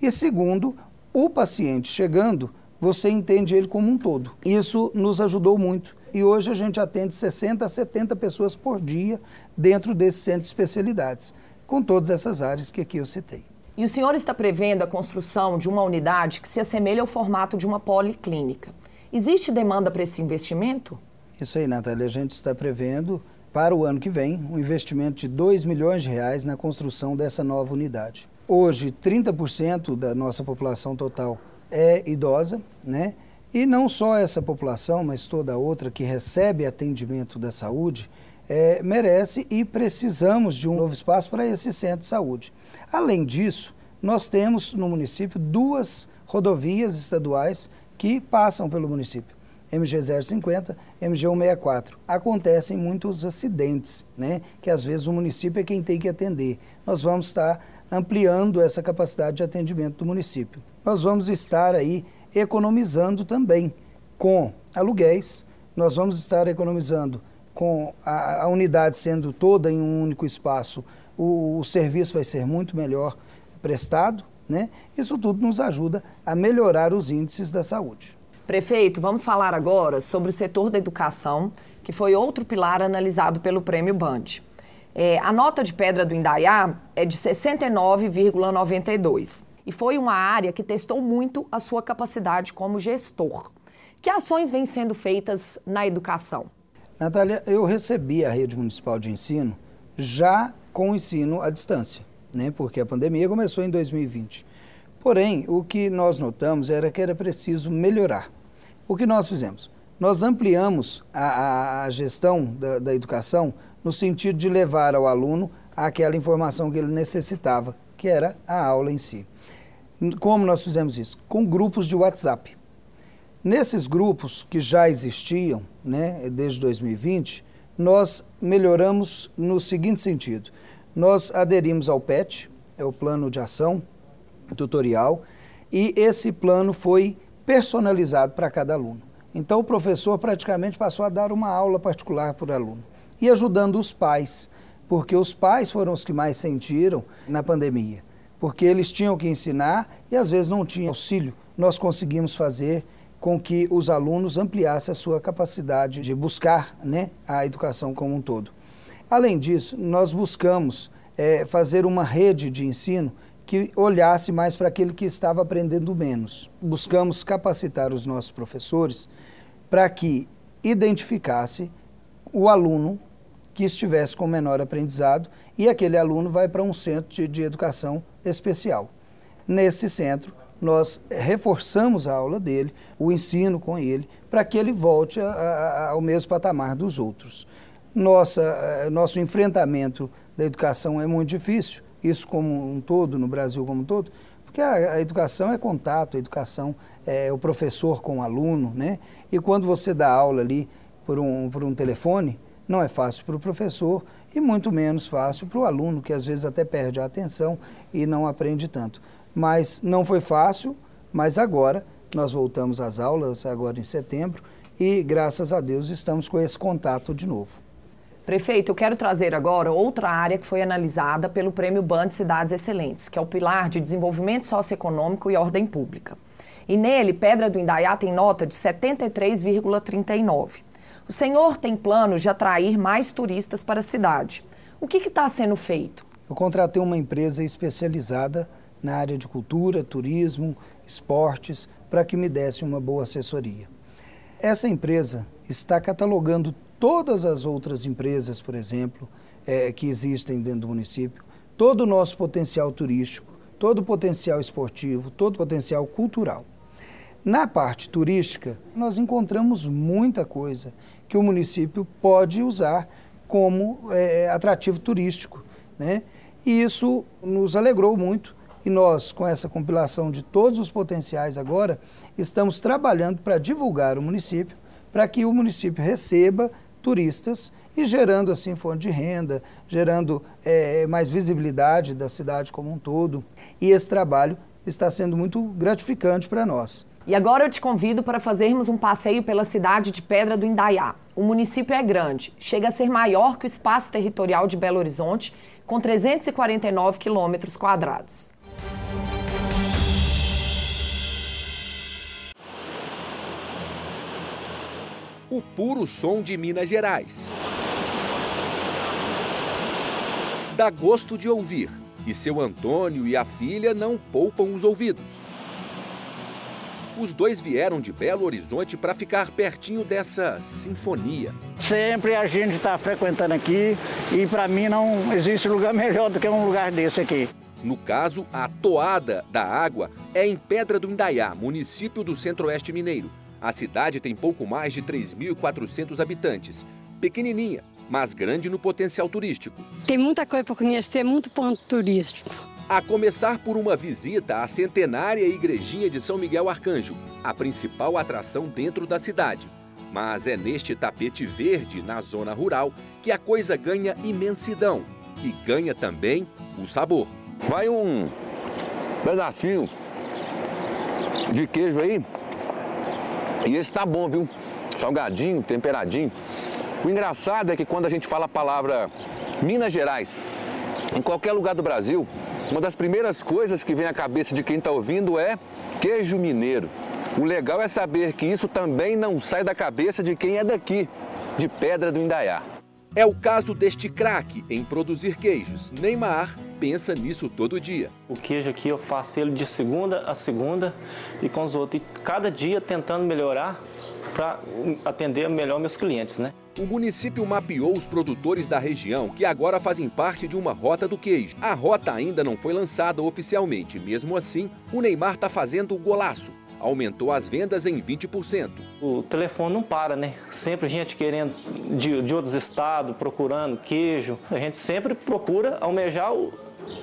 E 0.00 0.10
segundo, 0.10 0.76
o 1.12 1.28
paciente 1.28 1.88
chegando, 1.88 2.50
você 2.80 3.08
entende 3.08 3.54
ele 3.54 3.66
como 3.66 3.90
um 3.90 3.98
todo. 3.98 4.32
Isso 4.44 4.92
nos 4.94 5.20
ajudou 5.20 5.56
muito. 5.58 5.96
E 6.12 6.22
hoje 6.22 6.50
a 6.50 6.54
gente 6.54 6.78
atende 6.78 7.14
60 7.14 7.64
a 7.64 7.68
70 7.68 8.14
pessoas 8.16 8.54
por 8.54 8.80
dia 8.80 9.20
dentro 9.56 9.94
desse 9.94 10.18
centro 10.18 10.42
de 10.42 10.48
especialidades, 10.48 11.32
com 11.66 11.82
todas 11.82 12.10
essas 12.10 12.42
áreas 12.42 12.70
que 12.70 12.82
aqui 12.82 12.98
eu 12.98 13.06
citei. 13.06 13.51
E 13.74 13.84
o 13.84 13.88
senhor 13.88 14.14
está 14.14 14.34
prevendo 14.34 14.82
a 14.82 14.86
construção 14.86 15.56
de 15.56 15.66
uma 15.66 15.82
unidade 15.82 16.42
que 16.42 16.48
se 16.48 16.60
assemelha 16.60 17.00
ao 17.00 17.06
formato 17.06 17.56
de 17.56 17.66
uma 17.66 17.80
policlínica. 17.80 18.70
Existe 19.10 19.50
demanda 19.50 19.90
para 19.90 20.02
esse 20.02 20.20
investimento? 20.20 20.98
Isso 21.40 21.56
aí, 21.56 21.66
Natália. 21.66 22.04
A 22.04 22.08
gente 22.08 22.32
está 22.32 22.54
prevendo 22.54 23.22
para 23.50 23.74
o 23.74 23.86
ano 23.86 23.98
que 23.98 24.10
vem 24.10 24.36
um 24.50 24.58
investimento 24.58 25.22
de 25.22 25.28
2 25.28 25.64
milhões 25.64 26.02
de 26.02 26.10
reais 26.10 26.44
na 26.44 26.54
construção 26.54 27.16
dessa 27.16 27.42
nova 27.42 27.72
unidade. 27.72 28.28
Hoje, 28.46 28.92
30% 28.92 29.96
da 29.96 30.14
nossa 30.14 30.44
população 30.44 30.94
total 30.94 31.38
é 31.70 32.08
idosa, 32.08 32.60
né? 32.84 33.14
E 33.54 33.64
não 33.64 33.88
só 33.88 34.16
essa 34.16 34.42
população, 34.42 35.02
mas 35.02 35.26
toda 35.26 35.56
outra 35.56 35.90
que 35.90 36.04
recebe 36.04 36.66
atendimento 36.66 37.38
da 37.38 37.50
saúde, 37.50 38.10
é, 38.48 38.82
merece 38.82 39.46
e 39.50 39.64
precisamos 39.64 40.56
de 40.56 40.68
um 40.68 40.76
novo 40.76 40.92
espaço 40.92 41.30
para 41.30 41.46
esse 41.46 41.72
centro 41.72 42.00
de 42.00 42.06
saúde. 42.06 42.52
Além 42.92 43.24
disso, 43.24 43.74
nós 44.00 44.28
temos 44.28 44.74
no 44.74 44.88
município 44.88 45.38
duas 45.38 46.08
rodovias 46.26 46.96
estaduais 46.96 47.70
que 47.96 48.20
passam 48.20 48.68
pelo 48.68 48.88
município. 48.88 49.36
MG 49.70 50.02
050, 50.02 50.76
MG 51.00 51.26
164. 51.26 51.98
Acontecem 52.06 52.76
muitos 52.76 53.24
acidentes, 53.24 54.04
né? 54.18 54.42
Que 54.60 54.68
às 54.68 54.84
vezes 54.84 55.06
o 55.06 55.12
município 55.12 55.60
é 55.60 55.64
quem 55.64 55.82
tem 55.82 55.98
que 55.98 56.08
atender. 56.08 56.58
Nós 56.84 57.02
vamos 57.02 57.26
estar 57.26 57.64
ampliando 57.90 58.60
essa 58.60 58.82
capacidade 58.82 59.38
de 59.38 59.42
atendimento 59.42 59.98
do 59.98 60.04
município. 60.04 60.62
Nós 60.84 61.02
vamos 61.02 61.28
estar 61.28 61.74
aí 61.74 62.04
economizando 62.34 63.24
também 63.24 63.72
com 64.18 64.52
aluguéis, 64.74 65.44
nós 65.74 65.96
vamos 65.96 66.18
estar 66.18 66.46
economizando 66.48 67.22
com 67.54 67.94
a, 68.04 68.44
a 68.44 68.48
unidade 68.48 68.96
sendo 68.96 69.32
toda 69.32 69.70
em 69.70 69.80
um 69.80 70.02
único 70.02 70.26
espaço, 70.26 70.84
o, 71.16 71.58
o 71.58 71.64
serviço 71.64 72.14
vai 72.14 72.24
ser 72.24 72.44
muito 72.46 72.76
melhor 72.76 73.16
prestado, 73.60 74.24
né? 74.48 74.70
Isso 74.96 75.18
tudo 75.18 75.44
nos 75.44 75.60
ajuda 75.60 76.02
a 76.24 76.34
melhorar 76.34 76.92
os 76.92 77.10
índices 77.10 77.52
da 77.52 77.62
saúde. 77.62 78.18
Prefeito, 78.46 79.00
vamos 79.00 79.24
falar 79.24 79.54
agora 79.54 80.00
sobre 80.00 80.30
o 80.30 80.32
setor 80.32 80.68
da 80.68 80.78
educação, 80.78 81.52
que 81.82 81.92
foi 81.92 82.14
outro 82.14 82.44
pilar 82.44 82.82
analisado 82.82 83.40
pelo 83.40 83.62
Prêmio 83.62 83.94
Band. 83.94 84.24
É, 84.94 85.18
a 85.18 85.32
nota 85.32 85.64
de 85.64 85.72
pedra 85.72 86.04
do 86.04 86.14
Indaiá 86.14 86.74
é 86.94 87.06
de 87.06 87.16
69,92 87.16 89.42
e 89.64 89.72
foi 89.72 89.96
uma 89.96 90.12
área 90.12 90.52
que 90.52 90.62
testou 90.62 91.00
muito 91.00 91.46
a 91.50 91.58
sua 91.58 91.82
capacidade 91.82 92.52
como 92.52 92.78
gestor. 92.78 93.50
Que 94.02 94.10
ações 94.10 94.50
vêm 94.50 94.66
sendo 94.66 94.94
feitas 94.94 95.58
na 95.64 95.86
educação? 95.86 96.50
Natália, 97.02 97.42
eu 97.48 97.64
recebi 97.64 98.24
a 98.24 98.30
rede 98.30 98.56
municipal 98.56 98.96
de 98.96 99.10
ensino 99.10 99.58
já 99.96 100.54
com 100.72 100.94
ensino 100.94 101.42
à 101.42 101.50
distância, 101.50 102.04
né? 102.32 102.52
porque 102.52 102.80
a 102.80 102.86
pandemia 102.86 103.28
começou 103.28 103.64
em 103.64 103.70
2020. 103.70 104.46
Porém, 105.00 105.44
o 105.48 105.64
que 105.64 105.90
nós 105.90 106.20
notamos 106.20 106.70
era 106.70 106.92
que 106.92 107.02
era 107.02 107.12
preciso 107.12 107.72
melhorar. 107.72 108.30
O 108.86 108.96
que 108.96 109.04
nós 109.04 109.28
fizemos? 109.28 109.68
Nós 109.98 110.22
ampliamos 110.22 111.02
a, 111.12 111.24
a, 111.24 111.82
a 111.82 111.90
gestão 111.90 112.44
da, 112.44 112.78
da 112.78 112.94
educação 112.94 113.52
no 113.82 113.90
sentido 113.90 114.38
de 114.38 114.48
levar 114.48 114.94
ao 114.94 115.08
aluno 115.08 115.50
aquela 115.76 116.14
informação 116.14 116.70
que 116.70 116.78
ele 116.78 116.92
necessitava, 116.92 117.76
que 117.96 118.06
era 118.06 118.36
a 118.46 118.64
aula 118.64 118.92
em 118.92 118.98
si. 118.98 119.26
Como 120.20 120.46
nós 120.46 120.62
fizemos 120.62 120.96
isso? 120.96 121.18
Com 121.28 121.44
grupos 121.44 121.88
de 121.88 121.96
WhatsApp. 121.96 122.56
Nesses 123.44 123.88
grupos 123.88 124.46
que 124.48 124.60
já 124.60 124.88
existiam, 124.88 125.62
né, 125.84 126.30
desde 126.30 126.60
2020, 126.60 127.44
nós 127.76 128.24
melhoramos 128.40 129.32
no 129.36 129.58
seguinte 129.58 130.00
sentido. 130.00 130.50
Nós 130.94 131.34
aderimos 131.34 131.88
ao 131.88 131.98
PET, 131.98 132.48
é 132.78 132.84
o 132.84 132.92
Plano 132.92 133.28
de 133.28 133.40
Ação 133.40 133.82
Tutorial, 134.56 135.22
e 135.72 135.92
esse 135.96 136.30
plano 136.30 136.72
foi 136.72 137.16
personalizado 137.44 138.32
para 138.34 138.48
cada 138.48 138.74
aluno. 138.74 139.02
Então 139.34 139.58
o 139.58 139.64
professor 139.64 140.16
praticamente 140.18 140.78
passou 140.78 141.04
a 141.04 141.08
dar 141.08 141.32
uma 141.32 141.48
aula 141.48 141.80
particular 141.80 142.34
por 142.34 142.52
aluno 142.52 142.84
e 143.20 143.28
ajudando 143.28 143.76
os 143.76 143.92
pais, 143.92 144.48
porque 144.88 145.16
os 145.16 145.34
pais 145.34 145.68
foram 145.68 145.92
os 145.92 146.04
que 146.04 146.12
mais 146.12 146.36
sentiram 146.36 147.02
na 147.26 147.42
pandemia, 147.42 148.04
porque 148.38 148.64
eles 148.64 148.92
tinham 148.92 149.16
que 149.16 149.28
ensinar 149.28 149.88
e 150.12 150.16
às 150.16 150.30
vezes 150.30 150.48
não 150.48 150.64
tinham 150.64 150.90
auxílio. 150.90 151.34
Nós 151.58 151.76
conseguimos 151.76 152.36
fazer 152.36 152.84
com 153.22 153.38
que 153.38 153.68
os 153.70 153.88
alunos 153.88 154.36
ampliassem 154.36 154.90
a 154.90 154.96
sua 154.96 155.20
capacidade 155.20 156.00
de 156.00 156.12
buscar 156.12 156.76
né, 156.82 157.10
a 157.26 157.46
educação 157.46 157.94
como 157.94 158.16
um 158.16 158.20
todo. 158.20 158.50
Além 159.08 159.38
disso, 159.38 159.76
nós 159.78 160.12
buscamos 160.12 160.90
é, 161.16 161.46
fazer 161.46 161.86
uma 161.86 162.02
rede 162.02 162.50
de 162.50 162.66
ensino 162.66 163.12
que 163.46 163.70
olhasse 163.76 164.32
mais 164.32 164.56
para 164.56 164.66
aquele 164.66 164.92
que 164.92 165.04
estava 165.04 165.40
aprendendo 165.40 165.94
menos. 165.94 166.50
Buscamos 166.60 167.22
capacitar 167.22 167.94
os 167.94 168.06
nossos 168.06 168.32
professores 168.32 169.08
para 169.70 169.88
que 169.88 170.26
identificasse 170.64 171.70
o 172.32 172.48
aluno 172.48 172.98
que 173.54 173.62
estivesse 173.62 174.16
com 174.16 174.26
menor 174.26 174.60
aprendizado 174.60 175.30
e 175.56 175.68
aquele 175.68 175.96
aluno 175.96 176.28
vai 176.28 176.48
para 176.48 176.62
um 176.62 176.72
centro 176.72 177.08
de, 177.08 177.28
de 177.28 177.42
educação 177.42 178.02
especial. 178.24 178.90
Nesse 179.46 179.88
centro, 179.88 180.41
nós 180.62 181.00
reforçamos 181.10 182.06
a 182.06 182.14
aula 182.14 182.38
dele, 182.38 182.72
o 182.96 183.10
ensino 183.10 183.58
com 183.58 183.76
ele, 183.76 184.08
para 184.30 184.44
que 184.44 184.56
ele 184.56 184.72
volte 184.72 185.20
a, 185.20 185.28
a, 185.28 185.88
ao 185.90 186.00
mesmo 186.00 186.28
patamar 186.28 186.76
dos 186.76 187.00
outros. 187.00 187.48
Nossa, 187.92 188.40
eh, 188.40 188.88
nosso 188.88 189.18
enfrentamento 189.18 190.08
da 190.36 190.44
educação 190.44 191.00
é 191.00 191.06
muito 191.06 191.30
difícil, 191.30 191.82
isso 192.02 192.28
como 192.28 192.72
um 192.72 192.80
todo, 192.80 193.18
no 193.18 193.26
Brasil 193.26 193.66
como 193.66 193.82
um 193.82 193.84
todo, 193.84 194.12
porque 194.44 194.60
a, 194.60 194.92
a 194.92 195.00
educação 195.00 195.52
é 195.52 195.58
contato, 195.58 196.16
a 196.16 196.20
educação 196.20 196.76
é 197.04 197.32
o 197.32 197.36
professor 197.36 198.00
com 198.00 198.18
o 198.18 198.22
aluno, 198.22 198.72
né? 198.72 199.00
E 199.32 199.40
quando 199.40 199.66
você 199.66 199.92
dá 199.92 200.08
aula 200.08 200.42
ali 200.42 200.68
por 201.04 201.18
um, 201.18 201.50
por 201.50 201.64
um 201.64 201.74
telefone, 201.74 202.38
não 202.68 202.80
é 202.80 202.86
fácil 202.86 203.24
para 203.24 203.34
o 203.34 203.40
professor 203.40 204.04
e 204.32 204.40
muito 204.40 204.70
menos 204.70 205.08
fácil 205.08 205.48
para 205.48 205.58
o 205.58 205.64
aluno, 205.64 206.00
que 206.00 206.12
às 206.12 206.24
vezes 206.24 206.44
até 206.44 206.64
perde 206.64 207.00
a 207.00 207.04
atenção 207.04 207.58
e 207.92 208.06
não 208.06 208.28
aprende 208.28 208.68
tanto 208.68 209.02
mas 209.34 209.80
não 209.82 210.04
foi 210.04 210.20
fácil, 210.20 210.76
mas 211.12 211.38
agora 211.38 211.84
nós 212.14 212.32
voltamos 212.32 212.80
às 212.80 212.98
aulas, 212.98 213.46
agora 213.46 213.80
em 213.80 213.84
setembro, 213.84 214.42
e 214.78 215.02
graças 215.02 215.52
a 215.52 215.60
Deus 215.60 215.88
estamos 215.88 216.28
com 216.28 216.40
esse 216.40 216.58
contato 216.58 217.14
de 217.14 217.26
novo. 217.26 217.60
Prefeito, 218.24 218.70
eu 218.70 218.74
quero 218.74 218.94
trazer 218.94 219.34
agora 219.34 219.72
outra 219.72 220.08
área 220.08 220.38
que 220.38 220.46
foi 220.46 220.62
analisada 220.62 221.28
pelo 221.28 221.50
Prêmio 221.50 221.82
Band 221.82 222.08
Cidades 222.08 222.52
Excelentes, 222.52 223.08
que 223.08 223.18
é 223.18 223.22
o 223.22 223.26
pilar 223.26 223.68
de 223.68 223.80
desenvolvimento 223.80 224.46
socioeconômico 224.46 225.28
e 225.30 225.36
ordem 225.36 225.66
pública. 225.66 226.16
E 226.68 226.76
nele, 226.76 227.12
Pedra 227.12 227.50
do 227.50 227.58
Indaiá 227.58 227.96
tem 227.96 228.12
nota 228.12 228.46
de 228.46 228.54
73,39. 228.54 230.62
O 231.08 231.12
senhor 231.12 231.56
tem 231.56 231.76
planos 231.76 232.22
de 232.22 232.28
atrair 232.28 232.78
mais 232.78 233.10
turistas 233.10 233.64
para 233.64 233.80
a 233.80 233.82
cidade. 233.82 234.44
O 234.80 234.86
que 234.86 234.98
está 234.98 235.28
sendo 235.28 235.56
feito? 235.56 236.06
Eu 236.30 236.36
contratei 236.36 236.80
uma 236.80 236.96
empresa 236.96 237.42
especializada 237.42 238.48
na 238.82 238.96
área 238.96 239.16
de 239.16 239.28
cultura, 239.28 239.84
turismo, 239.84 240.56
esportes, 240.86 241.68
para 241.88 242.04
que 242.04 242.16
me 242.16 242.28
desse 242.28 242.64
uma 242.64 242.80
boa 242.80 243.02
assessoria. 243.02 243.68
Essa 244.40 244.68
empresa 244.68 245.26
está 245.48 245.80
catalogando 245.80 246.54
todas 246.80 247.24
as 247.24 247.44
outras 247.44 247.86
empresas, 247.86 248.42
por 248.42 248.54
exemplo, 248.54 249.08
é, 249.46 249.70
que 249.70 249.86
existem 249.86 250.40
dentro 250.40 250.60
do 250.60 250.68
município, 250.68 251.22
todo 251.56 251.82
o 251.82 251.86
nosso 251.86 252.16
potencial 252.16 252.72
turístico, 252.72 253.32
todo 253.58 253.78
o 253.78 253.84
potencial 253.84 254.40
esportivo, 254.40 255.10
todo 255.10 255.34
o 255.36 255.38
potencial 255.38 255.86
cultural. 255.86 256.44
Na 257.24 257.46
parte 257.46 257.88
turística, 257.88 258.58
nós 258.74 258.98
encontramos 258.98 259.64
muita 259.64 260.24
coisa 260.24 260.72
que 261.08 261.16
o 261.16 261.22
município 261.22 261.86
pode 262.00 262.42
usar 262.42 262.88
como 263.28 263.92
é, 263.92 264.28
atrativo 264.28 264.80
turístico. 264.80 265.44
Né? 265.78 266.02
E 266.44 266.62
isso 266.62 267.04
nos 267.22 267.54
alegrou 267.54 267.96
muito 267.96 268.34
e 268.64 268.70
nós, 268.70 269.12
com 269.12 269.26
essa 269.26 269.48
compilação 269.48 270.10
de 270.10 270.22
todos 270.22 270.58
os 270.58 270.70
potenciais 270.70 271.36
agora, 271.36 271.80
estamos 272.16 272.60
trabalhando 272.60 273.20
para 273.20 273.38
divulgar 273.38 273.98
o 273.98 274.02
município, 274.02 274.56
para 274.92 275.06
que 275.08 275.24
o 275.24 275.32
município 275.32 275.82
receba 275.82 276.50
turistas 276.80 277.52
e 277.76 277.84
gerando 277.84 278.30
assim 278.30 278.54
fonte 278.54 278.82
de 278.82 278.90
renda, 278.90 279.42
gerando 279.66 280.22
é, 280.44 280.86
mais 280.86 281.10
visibilidade 281.10 281.94
da 281.94 282.08
cidade 282.08 282.52
como 282.52 282.70
um 282.70 282.78
todo. 282.78 283.24
E 283.60 283.70
esse 283.70 283.88
trabalho 283.88 284.36
está 284.66 284.90
sendo 284.90 285.16
muito 285.16 285.42
gratificante 285.42 286.28
para 286.28 286.44
nós. 286.44 286.86
E 287.04 287.14
agora 287.16 287.44
eu 287.44 287.50
te 287.50 287.60
convido 287.60 288.02
para 288.02 288.20
fazermos 288.20 288.68
um 288.68 288.76
passeio 288.76 289.24
pela 289.24 289.44
cidade 289.44 289.90
de 289.90 290.00
Pedra 290.00 290.36
do 290.36 290.46
Indaiá. 290.46 290.94
O 291.16 291.22
município 291.22 291.74
é 291.74 291.82
grande, 291.82 292.32
chega 292.38 292.68
a 292.68 292.70
ser 292.70 292.88
maior 292.88 293.38
que 293.38 293.44
o 293.44 293.48
espaço 293.48 293.90
territorial 293.90 294.46
de 294.46 294.56
Belo 294.56 294.78
Horizonte, 294.78 295.34
com 295.66 295.80
349 295.80 296.98
quilômetros 296.98 297.56
quadrados. 297.56 298.32
O 305.32 305.40
puro 305.40 305.86
som 305.86 306.20
de 306.20 306.36
Minas 306.36 306.68
Gerais. 306.68 307.26
Dá 310.54 310.68
gosto 310.68 311.16
de 311.16 311.26
ouvir, 311.26 311.70
E 312.04 312.12
seu 312.12 312.40
Antônio 312.40 313.06
e 313.06 313.16
a 313.16 313.24
filha 313.24 313.72
não 313.72 313.96
poupam 313.96 314.42
os 314.42 314.64
ouvidos. 314.64 315.04
Os 316.98 317.14
dois 317.14 317.40
vieram 317.40 317.80
de 317.80 317.92
Belo 317.92 318.24
Horizonte 318.24 318.76
para 318.76 318.92
ficar 318.92 319.30
pertinho 319.30 319.84
dessa 319.84 320.36
sinfonia. 320.36 321.32
Sempre 321.60 322.14
a 322.14 322.26
gente 322.26 322.56
está 322.56 322.76
frequentando 322.76 323.32
aqui 323.32 323.76
e 324.12 324.26
para 324.26 324.46
mim 324.48 324.68
não 324.68 325.12
existe 325.14 325.48
lugar 325.48 325.72
melhor 325.72 326.10
do 326.10 326.20
que 326.20 326.28
um 326.28 326.44
lugar 326.44 326.70
desse 326.70 327.00
aqui. 327.00 327.28
No 327.64 327.76
caso, 327.76 328.26
a 328.32 328.48
toada 328.48 329.24
da 329.30 329.44
água 329.44 329.90
é 330.12 330.26
em 330.26 330.36
Pedra 330.36 330.78
do 330.78 330.90
Indaiá, 330.90 331.34
município 331.34 332.02
do 332.02 332.16
Centro-Oeste 332.16 332.72
Mineiro. 332.72 333.21
A 333.42 333.50
cidade 333.50 333.98
tem 333.98 334.14
pouco 334.14 334.46
mais 334.46 334.72
de 334.72 334.80
3.400 334.80 335.98
habitantes. 335.98 336.64
Pequenininha, 337.00 337.64
mas 337.90 338.14
grande 338.14 338.48
no 338.48 338.56
potencial 338.56 339.08
turístico. 339.08 339.60
Tem 339.84 339.98
muita 339.98 340.24
coisa 340.24 340.44
para 340.44 340.54
conhecer, 340.54 341.02
muito 341.02 341.28
ponto 341.28 341.60
turístico. 341.68 342.30
A 342.68 342.80
começar 342.80 343.38
por 343.40 343.56
uma 343.56 343.74
visita 343.74 344.44
à 344.44 344.46
centenária 344.46 345.26
igrejinha 345.26 345.90
de 345.90 346.00
São 346.00 346.16
Miguel 346.16 346.48
Arcanjo, 346.48 346.94
a 347.24 347.34
principal 347.34 347.98
atração 347.98 348.46
dentro 348.46 348.86
da 348.86 349.00
cidade. 349.00 349.44
Mas 349.92 350.28
é 350.28 350.36
neste 350.36 350.76
tapete 350.76 351.26
verde, 351.26 351.82
na 351.82 352.00
zona 352.00 352.32
rural, 352.32 352.72
que 353.02 353.10
a 353.10 353.18
coisa 353.18 353.56
ganha 353.56 353.96
imensidão 354.04 354.84
e 355.24 355.32
ganha 355.44 355.74
também 355.74 356.26
o 356.56 356.68
sabor. 356.68 357.08
Vai 357.48 357.68
um 357.68 358.08
pedacinho 359.04 359.68
de 361.32 361.46
queijo 361.48 361.80
aí. 361.80 362.02
E 363.44 363.56
esse 363.56 363.72
tá 363.72 363.84
bom, 363.84 364.08
viu? 364.08 364.28
Salgadinho, 364.78 365.42
temperadinho. 365.42 366.10
O 366.84 366.90
engraçado 366.90 367.52
é 367.52 367.56
que 367.56 367.64
quando 367.64 367.86
a 367.86 367.88
gente 367.88 368.06
fala 368.06 368.26
a 368.26 368.28
palavra 368.28 368.90
Minas 369.40 369.72
Gerais, 369.72 370.20
em 370.96 371.02
qualquer 371.02 371.32
lugar 371.32 371.54
do 371.54 371.62
Brasil, 371.62 372.06
uma 372.50 372.60
das 372.60 372.74
primeiras 372.74 373.22
coisas 373.22 373.64
que 373.64 373.74
vem 373.74 373.86
à 373.86 373.94
cabeça 373.94 374.34
de 374.34 374.42
quem 374.42 374.58
está 374.58 374.70
ouvindo 374.70 375.18
é 375.18 375.38
queijo 375.80 376.18
mineiro. 376.18 376.68
O 377.18 377.24
legal 377.24 377.60
é 377.60 377.68
saber 377.68 378.12
que 378.12 378.26
isso 378.26 378.48
também 378.48 378.96
não 378.96 379.20
sai 379.20 379.44
da 379.44 379.54
cabeça 379.54 380.02
de 380.02 380.16
quem 380.16 380.38
é 380.38 380.44
daqui, 380.44 380.88
de 381.36 381.48
Pedra 381.48 381.92
do 381.92 381.98
Indaiá. 381.98 382.42
É 382.94 383.06
o 383.06 383.14
caso 383.14 383.54
deste 383.54 383.88
craque 383.88 384.44
em 384.50 384.62
produzir 384.62 385.16
queijos. 385.16 385.72
Neymar 385.72 386.36
pensa 386.60 386.94
nisso 386.94 387.26
todo 387.28 387.58
dia. 387.58 387.88
O 388.06 388.14
queijo 388.14 388.50
aqui 388.50 388.68
eu 388.68 388.76
faço 388.76 389.18
ele 389.18 389.30
de 389.30 389.46
segunda 389.46 390.00
a 390.00 390.14
segunda 390.14 390.74
e 391.22 391.28
com 391.28 391.42
os 391.42 391.54
outros. 391.54 391.80
E 391.80 392.00
cada 392.00 392.30
dia 392.30 392.60
tentando 392.60 393.04
melhorar 393.04 393.58
para 394.14 394.38
atender 394.84 395.26
melhor 395.30 395.58
meus 395.58 395.74
clientes, 395.74 396.18
né? 396.18 396.34
O 396.58 396.66
município 396.66 397.24
mapeou 397.24 397.72
os 397.72 397.84
produtores 397.84 398.46
da 398.46 398.58
região 398.58 399.08
que 399.08 399.24
agora 399.24 399.58
fazem 399.58 399.88
parte 399.88 400.28
de 400.28 400.36
uma 400.36 400.52
rota 400.52 400.86
do 400.86 400.98
queijo. 400.98 401.36
A 401.40 401.54
rota 401.54 401.94
ainda 401.94 402.22
não 402.22 402.36
foi 402.36 402.52
lançada 402.52 403.02
oficialmente. 403.02 403.78
Mesmo 403.78 404.18
assim, 404.18 404.50
o 404.70 404.82
Neymar 404.82 405.14
está 405.14 405.30
fazendo 405.30 405.74
o 405.74 405.78
golaço 405.78 406.41
aumentou 406.62 407.12
as 407.12 407.28
vendas 407.28 407.66
em 407.66 407.82
20%. 407.82 408.50
O 408.80 409.02
telefone 409.02 409.52
não 409.52 409.62
para, 409.62 409.96
né? 409.96 410.14
Sempre 410.30 410.68
gente 410.68 410.96
querendo 410.96 411.34
de, 411.76 412.00
de 412.00 412.14
outros 412.14 412.34
estados, 412.34 412.96
procurando 412.96 413.58
queijo. 413.58 414.18
A 414.30 414.38
gente 414.38 414.58
sempre 414.58 414.94
procura 414.94 415.58
almejar 415.60 416.14
o, 416.14 416.32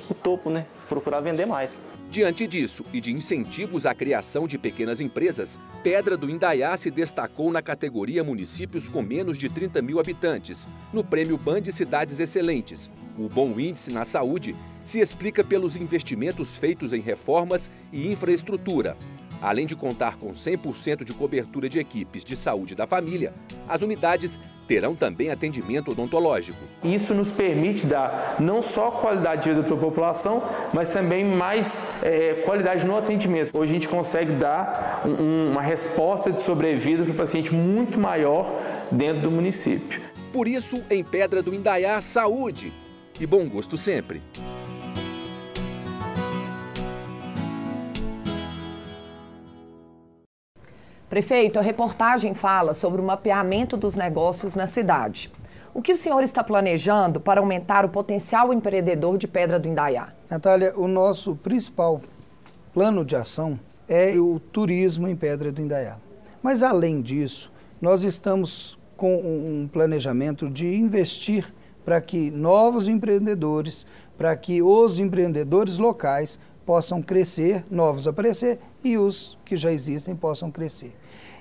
o 0.10 0.14
topo, 0.14 0.50
né? 0.50 0.66
Procurar 0.88 1.22
vender 1.22 1.46
mais. 1.46 1.82
Diante 2.12 2.48
disso 2.48 2.84
e 2.92 3.00
de 3.00 3.12
incentivos 3.12 3.86
à 3.86 3.94
criação 3.94 4.48
de 4.48 4.58
pequenas 4.58 5.00
empresas, 5.00 5.60
Pedra 5.84 6.18
do 6.18 6.28
Indaiá 6.28 6.76
se 6.76 6.90
destacou 6.90 7.52
na 7.52 7.62
categoria 7.62 8.24
Municípios 8.24 8.90
com 8.90 9.04
menos 9.04 9.38
de 9.38 9.48
30 9.48 9.80
mil 9.84 10.00
habitantes, 10.00 10.66
no 10.92 11.04
Prêmio 11.04 11.38
Band 11.38 11.66
Cidades 11.72 12.20
Excelentes. 12.20 12.90
O 13.16 13.30
bom 13.30 13.60
índice 13.60 13.92
na 13.94 14.06
saúde 14.06 14.56
se 14.84 15.00
explica 15.00 15.44
pelos 15.44 15.76
investimentos 15.76 16.58
feitos 16.58 16.94
em 16.94 17.00
reformas 17.00 17.70
e 17.94 18.12
infraestrutura, 18.12 18.98
Além 19.42 19.66
de 19.66 19.76
contar 19.76 20.18
com 20.18 20.34
100% 20.34 21.04
de 21.04 21.14
cobertura 21.14 21.70
de 21.70 21.80
equipes 21.80 22.24
de 22.24 22.36
saúde 22.36 22.76
da 22.76 22.86
família, 22.86 23.34
as 23.68 23.82
unidades 23.82 24.40
terão 24.68 24.96
também 24.96 25.32
atendimento 25.32 25.92
odontológico. 25.92 26.60
Isso 26.84 27.16
nos 27.16 27.32
permite 27.32 27.88
dar 27.88 28.36
não 28.40 28.62
só 28.62 28.92
qualidade 28.92 29.44
de 29.44 29.50
vida 29.50 29.64
para 29.64 29.74
a 29.74 29.80
população, 29.80 30.44
mas 30.72 30.90
também 30.94 31.26
mais 31.26 32.04
é, 32.04 32.44
qualidade 32.46 32.86
no 32.86 32.96
atendimento. 32.96 33.58
Hoje 33.58 33.72
a 33.72 33.74
gente 33.74 33.88
consegue 33.88 34.34
dar 34.34 35.02
um, 35.06 35.52
uma 35.52 35.62
resposta 35.62 36.32
de 36.32 36.40
sobrevida 36.40 37.04
para 37.04 37.14
o 37.14 37.16
paciente 37.16 37.52
muito 37.52 38.00
maior 38.00 38.62
dentro 38.92 39.24
do 39.24 39.32
município. 39.32 40.02
Por 40.32 40.48
isso, 40.48 40.84
em 40.92 41.04
Pedra 41.04 41.42
do 41.42 41.56
Indaiá, 41.56 42.00
saúde 42.00 42.72
e 43.20 43.26
bom 43.26 43.50
gosto 43.50 43.76
sempre. 43.76 44.22
Prefeito, 51.10 51.58
a 51.58 51.62
reportagem 51.64 52.36
fala 52.36 52.76
sobre 52.76 53.02
o 53.02 53.04
mapeamento 53.04 53.76
dos 53.76 53.96
negócios 53.96 54.54
na 54.54 54.68
cidade. 54.68 55.32
O 55.74 55.82
que 55.82 55.94
o 55.94 55.98
senhor 55.98 56.22
está 56.24 56.44
planejando 56.44 57.20
para 57.20 57.40
aumentar 57.40 57.84
o 57.84 57.90
potencial 57.90 58.54
empreendedor 58.54 59.18
de 59.18 59.28
Pedra 59.28 59.60
do 59.60 59.68
Indaiá? 59.68 60.10
Natália, 60.30 60.72
o 60.78 60.88
nosso 60.88 61.36
principal 61.36 62.00
plano 62.72 63.04
de 63.04 63.16
ação 63.16 63.60
é 63.88 64.20
o 64.20 64.40
turismo 64.40 65.08
em 65.08 65.16
Pedra 65.16 65.52
do 65.52 65.60
Indaiá. 65.60 65.98
Mas, 66.44 66.62
além 66.62 67.02
disso, 67.02 67.52
nós 67.82 68.04
estamos 68.04 68.78
com 68.96 69.16
um 69.16 69.68
planejamento 69.68 70.48
de 70.48 70.76
investir 70.76 71.52
para 71.84 72.00
que 72.00 72.30
novos 72.30 72.88
empreendedores, 72.88 73.84
para 74.16 74.38
que 74.38 74.62
os 74.62 75.00
empreendedores 75.00 75.80
locais 75.80 76.38
possam 76.70 77.02
crescer, 77.02 77.66
novos 77.68 78.08
aparecer 78.08 78.60
e 78.84 78.96
os 78.96 79.36
que 79.44 79.56
já 79.56 79.72
existem 79.72 80.16
possam 80.16 80.52
crescer. 80.52 80.92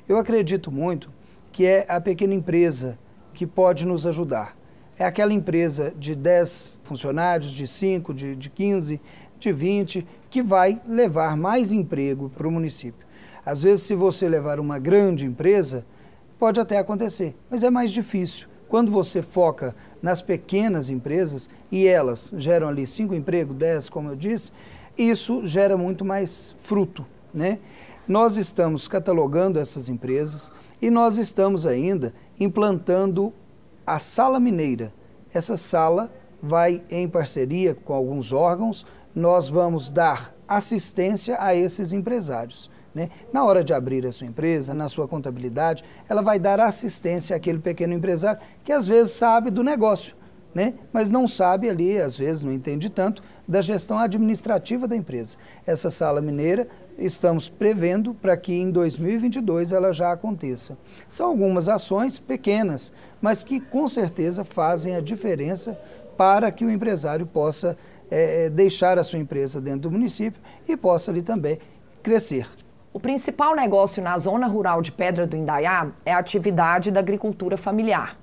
Eu 0.09 0.17
acredito 0.17 0.73
muito 0.73 1.13
que 1.53 1.67
é 1.67 1.85
a 1.87 2.01
pequena 2.01 2.33
empresa 2.33 2.99
que 3.35 3.47
pode 3.47 3.87
nos 3.87 4.07
ajudar. 4.07 4.57
É 4.99 5.05
aquela 5.05 5.35
empresa 5.35 5.93
de 5.99 6.15
10 6.15 6.81
funcionários, 6.83 7.51
de 7.51 7.69
5, 7.69 8.15
de, 8.15 8.35
de 8.37 8.49
15, 8.49 8.99
de 9.39 9.53
20, 9.53 10.07
que 10.31 10.43
vai 10.43 10.81
levar 10.89 11.37
mais 11.37 11.73
emprego 11.73 12.31
para 12.31 12.49
o 12.49 12.51
município. 12.51 13.07
Às 13.45 13.63
vezes, 13.63 13.85
se 13.85 13.95
você 13.95 14.27
levar 14.27 14.59
uma 14.59 14.79
grande 14.79 15.27
empresa, 15.27 15.85
pode 16.39 16.59
até 16.59 16.79
acontecer, 16.79 17.37
mas 17.51 17.63
é 17.63 17.69
mais 17.69 17.91
difícil. 17.91 18.49
Quando 18.67 18.91
você 18.91 19.21
foca 19.21 19.77
nas 20.01 20.23
pequenas 20.23 20.89
empresas 20.89 21.51
e 21.71 21.87
elas 21.87 22.33
geram 22.39 22.67
ali 22.67 22.87
cinco 22.87 23.15
empregos, 23.15 23.55
10, 23.57 23.91
como 23.91 24.09
eu 24.09 24.17
disse, 24.17 24.53
isso 24.99 25.47
gera 25.47 25.77
muito 25.77 26.05
mais 26.05 26.55
fruto, 26.61 27.07
né? 27.33 27.59
Nós 28.07 28.37
estamos 28.37 28.89
catalogando 28.89 29.59
essas 29.59 29.89
empresas 29.89 30.53
e 30.81 30.91
nós 30.91 31.19
estamos 31.19 31.67
ainda 31.67 32.13
implantando 32.41 33.33
a 33.87 33.99
sala 33.99 34.41
mineira. 34.41 34.93
Essa 35.33 35.57
sala 35.57 36.11
vai 36.43 36.83
em 36.91 37.09
parceria 37.09 37.75
com 37.75 37.93
alguns 37.93 38.33
órgãos, 38.33 38.87
nós 39.15 39.49
vamos 39.49 39.91
dar 39.91 40.35
assistência 40.47 41.37
a 41.41 41.55
esses 41.55 41.93
empresários. 41.93 42.71
Né? 42.95 43.11
Na 43.33 43.45
hora 43.45 43.63
de 43.63 43.75
abrir 43.75 44.07
a 44.07 44.13
sua 44.13 44.27
empresa, 44.27 44.73
na 44.73 44.89
sua 44.89 45.07
contabilidade, 45.07 45.85
ela 46.09 46.23
vai 46.23 46.39
dar 46.39 46.61
assistência 46.61 47.37
àquele 47.37 47.59
pequeno 47.59 47.93
empresário 47.93 48.41
que 48.65 48.73
às 48.73 48.87
vezes 48.87 49.13
sabe 49.13 49.51
do 49.51 49.63
negócio, 49.63 50.17
né? 50.55 50.75
mas 50.93 51.11
não 51.11 51.29
sabe 51.29 51.69
ali, 51.69 51.99
às 51.99 52.17
vezes 52.17 52.43
não 52.43 52.53
entende 52.53 52.91
tanto, 52.91 53.23
da 53.47 53.61
gestão 53.61 53.99
administrativa 53.99 54.89
da 54.89 54.97
empresa. 54.97 55.37
Essa 55.67 55.91
sala 55.91 56.21
mineira 56.21 56.69
estamos 56.99 57.49
prevendo 57.49 58.13
para 58.15 58.37
que 58.37 58.53
em 58.53 58.71
2022 58.71 59.73
ela 59.73 59.93
já 59.93 60.13
aconteça. 60.13 60.77
São 61.09 61.29
algumas 61.29 61.69
ações 61.69 62.19
pequenas, 62.19 62.93
mas 63.21 63.45
que 63.45 63.61
com 63.61 63.87
certeza 63.87 64.43
fazem 64.45 64.97
a 64.97 65.01
diferença 65.01 65.79
para 66.17 66.51
que 66.51 66.65
o 66.65 66.71
empresário 66.71 67.27
possa 67.27 67.77
é, 68.11 68.51
deixar 68.51 68.99
a 68.99 69.05
sua 69.05 69.19
empresa 69.19 69.61
dentro 69.61 69.83
do 69.83 69.93
município 69.93 70.41
e 70.67 70.77
possa 70.77 71.11
ali 71.11 71.23
também 71.23 71.59
crescer. 72.03 72.49
O 72.93 72.99
principal 72.99 73.55
negócio 73.55 74.03
na 74.03 74.19
zona 74.19 74.47
rural 74.47 74.83
de 74.83 74.91
Pedra 74.91 75.27
do 75.27 75.37
Indaiá 75.37 75.93
é 76.05 76.13
a 76.13 76.19
atividade 76.19 76.91
da 76.91 77.01
agricultura 77.01 77.57
familiar. 77.57 78.19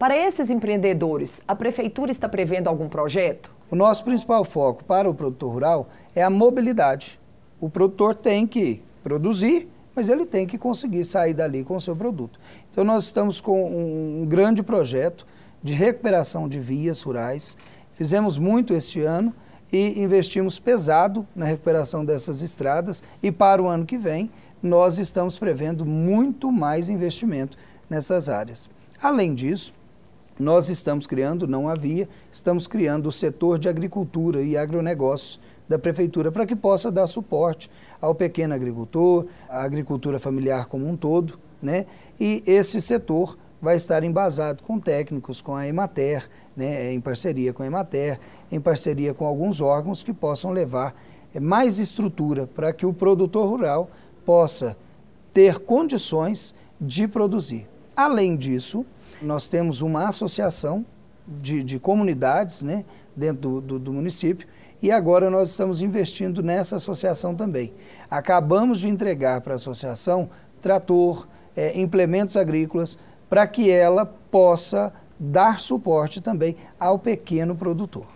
Para 0.00 0.16
esses 0.16 0.48
empreendedores, 0.48 1.42
a 1.46 1.54
prefeitura 1.54 2.10
está 2.10 2.26
prevendo 2.26 2.68
algum 2.68 2.88
projeto? 2.88 3.50
O 3.70 3.76
nosso 3.76 4.02
principal 4.02 4.42
foco 4.46 4.82
para 4.82 5.10
o 5.10 5.14
produtor 5.14 5.52
rural 5.52 5.90
é 6.14 6.22
a 6.22 6.30
mobilidade. 6.30 7.20
O 7.60 7.68
produtor 7.68 8.14
tem 8.14 8.46
que 8.46 8.82
produzir, 9.02 9.68
mas 9.94 10.08
ele 10.08 10.24
tem 10.24 10.46
que 10.46 10.56
conseguir 10.56 11.04
sair 11.04 11.34
dali 11.34 11.62
com 11.62 11.76
o 11.76 11.80
seu 11.82 11.94
produto. 11.94 12.40
Então 12.70 12.82
nós 12.82 13.04
estamos 13.04 13.42
com 13.42 13.62
um 13.62 14.24
grande 14.26 14.62
projeto 14.62 15.26
de 15.62 15.74
recuperação 15.74 16.48
de 16.48 16.58
vias 16.58 17.02
rurais. 17.02 17.54
Fizemos 17.92 18.38
muito 18.38 18.72
este 18.72 19.02
ano 19.02 19.34
e 19.70 20.00
investimos 20.02 20.58
pesado 20.58 21.28
na 21.36 21.44
recuperação 21.44 22.06
dessas 22.06 22.40
estradas 22.40 23.02
e 23.22 23.30
para 23.30 23.62
o 23.62 23.68
ano 23.68 23.84
que 23.84 23.98
vem 23.98 24.30
nós 24.62 24.96
estamos 24.96 25.38
prevendo 25.38 25.84
muito 25.84 26.50
mais 26.50 26.88
investimento 26.88 27.58
nessas 27.90 28.30
áreas. 28.30 28.66
Além 29.02 29.34
disso, 29.34 29.74
nós 30.40 30.68
estamos 30.68 31.06
criando, 31.06 31.46
não 31.46 31.68
havia, 31.68 32.08
estamos 32.32 32.66
criando 32.66 33.08
o 33.08 33.12
setor 33.12 33.58
de 33.58 33.68
agricultura 33.68 34.42
e 34.42 34.56
agronegócios 34.56 35.40
da 35.68 35.78
prefeitura 35.78 36.32
para 36.32 36.46
que 36.46 36.56
possa 36.56 36.90
dar 36.90 37.06
suporte 37.06 37.70
ao 38.00 38.14
pequeno 38.14 38.54
agricultor, 38.54 39.26
à 39.48 39.62
agricultura 39.62 40.18
familiar 40.18 40.66
como 40.66 40.88
um 40.88 40.96
todo, 40.96 41.38
né? 41.62 41.86
E 42.18 42.42
esse 42.46 42.80
setor 42.80 43.38
vai 43.60 43.76
estar 43.76 44.02
embasado 44.02 44.62
com 44.62 44.80
técnicos, 44.80 45.40
com 45.40 45.54
a 45.54 45.68
Emater, 45.68 46.28
né, 46.56 46.92
em 46.92 47.00
parceria 47.00 47.52
com 47.52 47.62
a 47.62 47.66
Emater, 47.66 48.18
em 48.50 48.60
parceria 48.60 49.12
com 49.12 49.26
alguns 49.26 49.60
órgãos 49.60 50.02
que 50.02 50.12
possam 50.12 50.50
levar 50.50 50.94
é, 51.34 51.38
mais 51.38 51.78
estrutura 51.78 52.46
para 52.46 52.72
que 52.72 52.86
o 52.86 52.92
produtor 52.92 53.48
rural 53.48 53.90
possa 54.24 54.76
ter 55.32 55.58
condições 55.58 56.54
de 56.80 57.06
produzir. 57.06 57.68
Além 58.00 58.34
disso, 58.34 58.86
nós 59.20 59.46
temos 59.46 59.82
uma 59.82 60.08
associação 60.08 60.86
de, 61.28 61.62
de 61.62 61.78
comunidades 61.78 62.62
né, 62.62 62.86
dentro 63.14 63.42
do, 63.42 63.60
do, 63.60 63.78
do 63.78 63.92
município 63.92 64.48
e 64.80 64.90
agora 64.90 65.28
nós 65.28 65.50
estamos 65.50 65.82
investindo 65.82 66.42
nessa 66.42 66.76
associação 66.76 67.34
também. 67.34 67.74
Acabamos 68.10 68.80
de 68.80 68.88
entregar 68.88 69.42
para 69.42 69.52
a 69.52 69.56
associação 69.56 70.30
trator, 70.62 71.28
é, 71.54 71.78
implementos 71.78 72.38
agrícolas, 72.38 72.96
para 73.28 73.46
que 73.46 73.70
ela 73.70 74.06
possa 74.06 74.94
dar 75.18 75.60
suporte 75.60 76.22
também 76.22 76.56
ao 76.78 76.98
pequeno 76.98 77.54
produtor. 77.54 78.06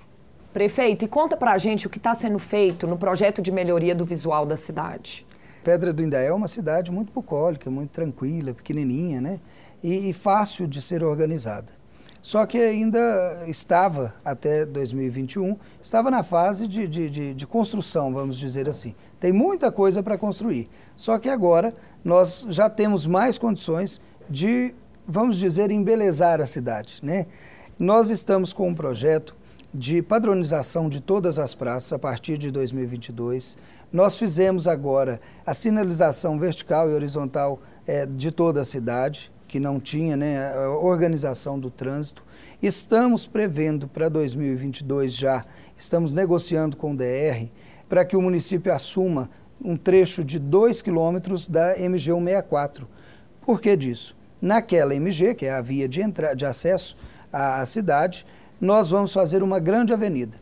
Prefeito, 0.50 1.04
e 1.04 1.08
conta 1.08 1.36
para 1.36 1.52
a 1.52 1.58
gente 1.58 1.86
o 1.86 1.90
que 1.90 1.98
está 1.98 2.14
sendo 2.14 2.38
feito 2.38 2.86
no 2.86 2.96
projeto 2.96 3.42
de 3.42 3.52
melhoria 3.52 3.94
do 3.94 4.06
visual 4.06 4.46
da 4.46 4.56
cidade. 4.56 5.26
Pedra 5.62 5.92
do 5.92 6.02
Indaiá 6.02 6.28
é 6.28 6.32
uma 6.32 6.48
cidade 6.48 6.90
muito 6.90 7.12
bucólica, 7.12 7.70
muito 7.70 7.90
tranquila, 7.90 8.54
pequenininha, 8.54 9.20
né? 9.20 9.40
E, 9.84 10.08
e 10.08 10.12
fácil 10.14 10.66
de 10.66 10.80
ser 10.82 11.04
organizada. 11.04 11.84
Só 12.24 12.46
que 12.46 12.56
ainda 12.56 13.44
estava, 13.46 14.14
até 14.24 14.64
2021, 14.64 15.58
estava 15.82 16.10
na 16.10 16.22
fase 16.22 16.66
de, 16.66 16.88
de, 16.88 17.10
de, 17.10 17.34
de 17.34 17.46
construção, 17.46 18.14
vamos 18.14 18.38
dizer 18.38 18.66
assim. 18.66 18.94
Tem 19.20 19.30
muita 19.30 19.70
coisa 19.70 20.02
para 20.02 20.16
construir. 20.16 20.70
Só 20.96 21.18
que 21.18 21.28
agora 21.28 21.74
nós 22.02 22.46
já 22.48 22.70
temos 22.70 23.04
mais 23.04 23.36
condições 23.36 24.00
de, 24.26 24.74
vamos 25.06 25.36
dizer, 25.36 25.70
embelezar 25.70 26.40
a 26.40 26.46
cidade. 26.46 26.98
Né? 27.02 27.26
Nós 27.78 28.08
estamos 28.08 28.54
com 28.54 28.70
um 28.70 28.74
projeto 28.74 29.36
de 29.74 30.00
padronização 30.00 30.88
de 30.88 31.02
todas 31.02 31.38
as 31.38 31.54
praças 31.54 31.92
a 31.92 31.98
partir 31.98 32.38
de 32.38 32.50
2022. 32.50 33.54
Nós 33.92 34.16
fizemos 34.16 34.66
agora 34.66 35.20
a 35.44 35.52
sinalização 35.52 36.38
vertical 36.38 36.88
e 36.88 36.94
horizontal 36.94 37.60
é, 37.86 38.06
de 38.06 38.32
toda 38.32 38.62
a 38.62 38.64
cidade 38.64 39.33
que 39.54 39.60
não 39.60 39.78
tinha 39.78 40.16
né, 40.16 40.52
a 40.52 40.70
organização 40.70 41.60
do 41.60 41.70
trânsito. 41.70 42.24
Estamos 42.60 43.24
prevendo 43.24 43.86
para 43.86 44.08
2022 44.08 45.14
já, 45.14 45.46
estamos 45.76 46.12
negociando 46.12 46.76
com 46.76 46.90
o 46.90 46.96
DR 46.96 47.46
para 47.88 48.04
que 48.04 48.16
o 48.16 48.20
município 48.20 48.74
assuma 48.74 49.30
um 49.64 49.76
trecho 49.76 50.24
de 50.24 50.40
2 50.40 50.82
quilômetros 50.82 51.46
da 51.46 51.78
MG 51.78 52.10
164. 52.10 52.88
Por 53.42 53.60
que 53.60 53.76
disso? 53.76 54.16
Naquela 54.42 54.92
MG, 54.92 55.36
que 55.36 55.46
é 55.46 55.52
a 55.52 55.60
via 55.60 55.86
de, 55.88 56.00
de 56.36 56.44
acesso 56.44 56.96
à 57.32 57.64
cidade, 57.64 58.26
nós 58.60 58.90
vamos 58.90 59.12
fazer 59.12 59.40
uma 59.40 59.60
grande 59.60 59.92
avenida, 59.92 60.36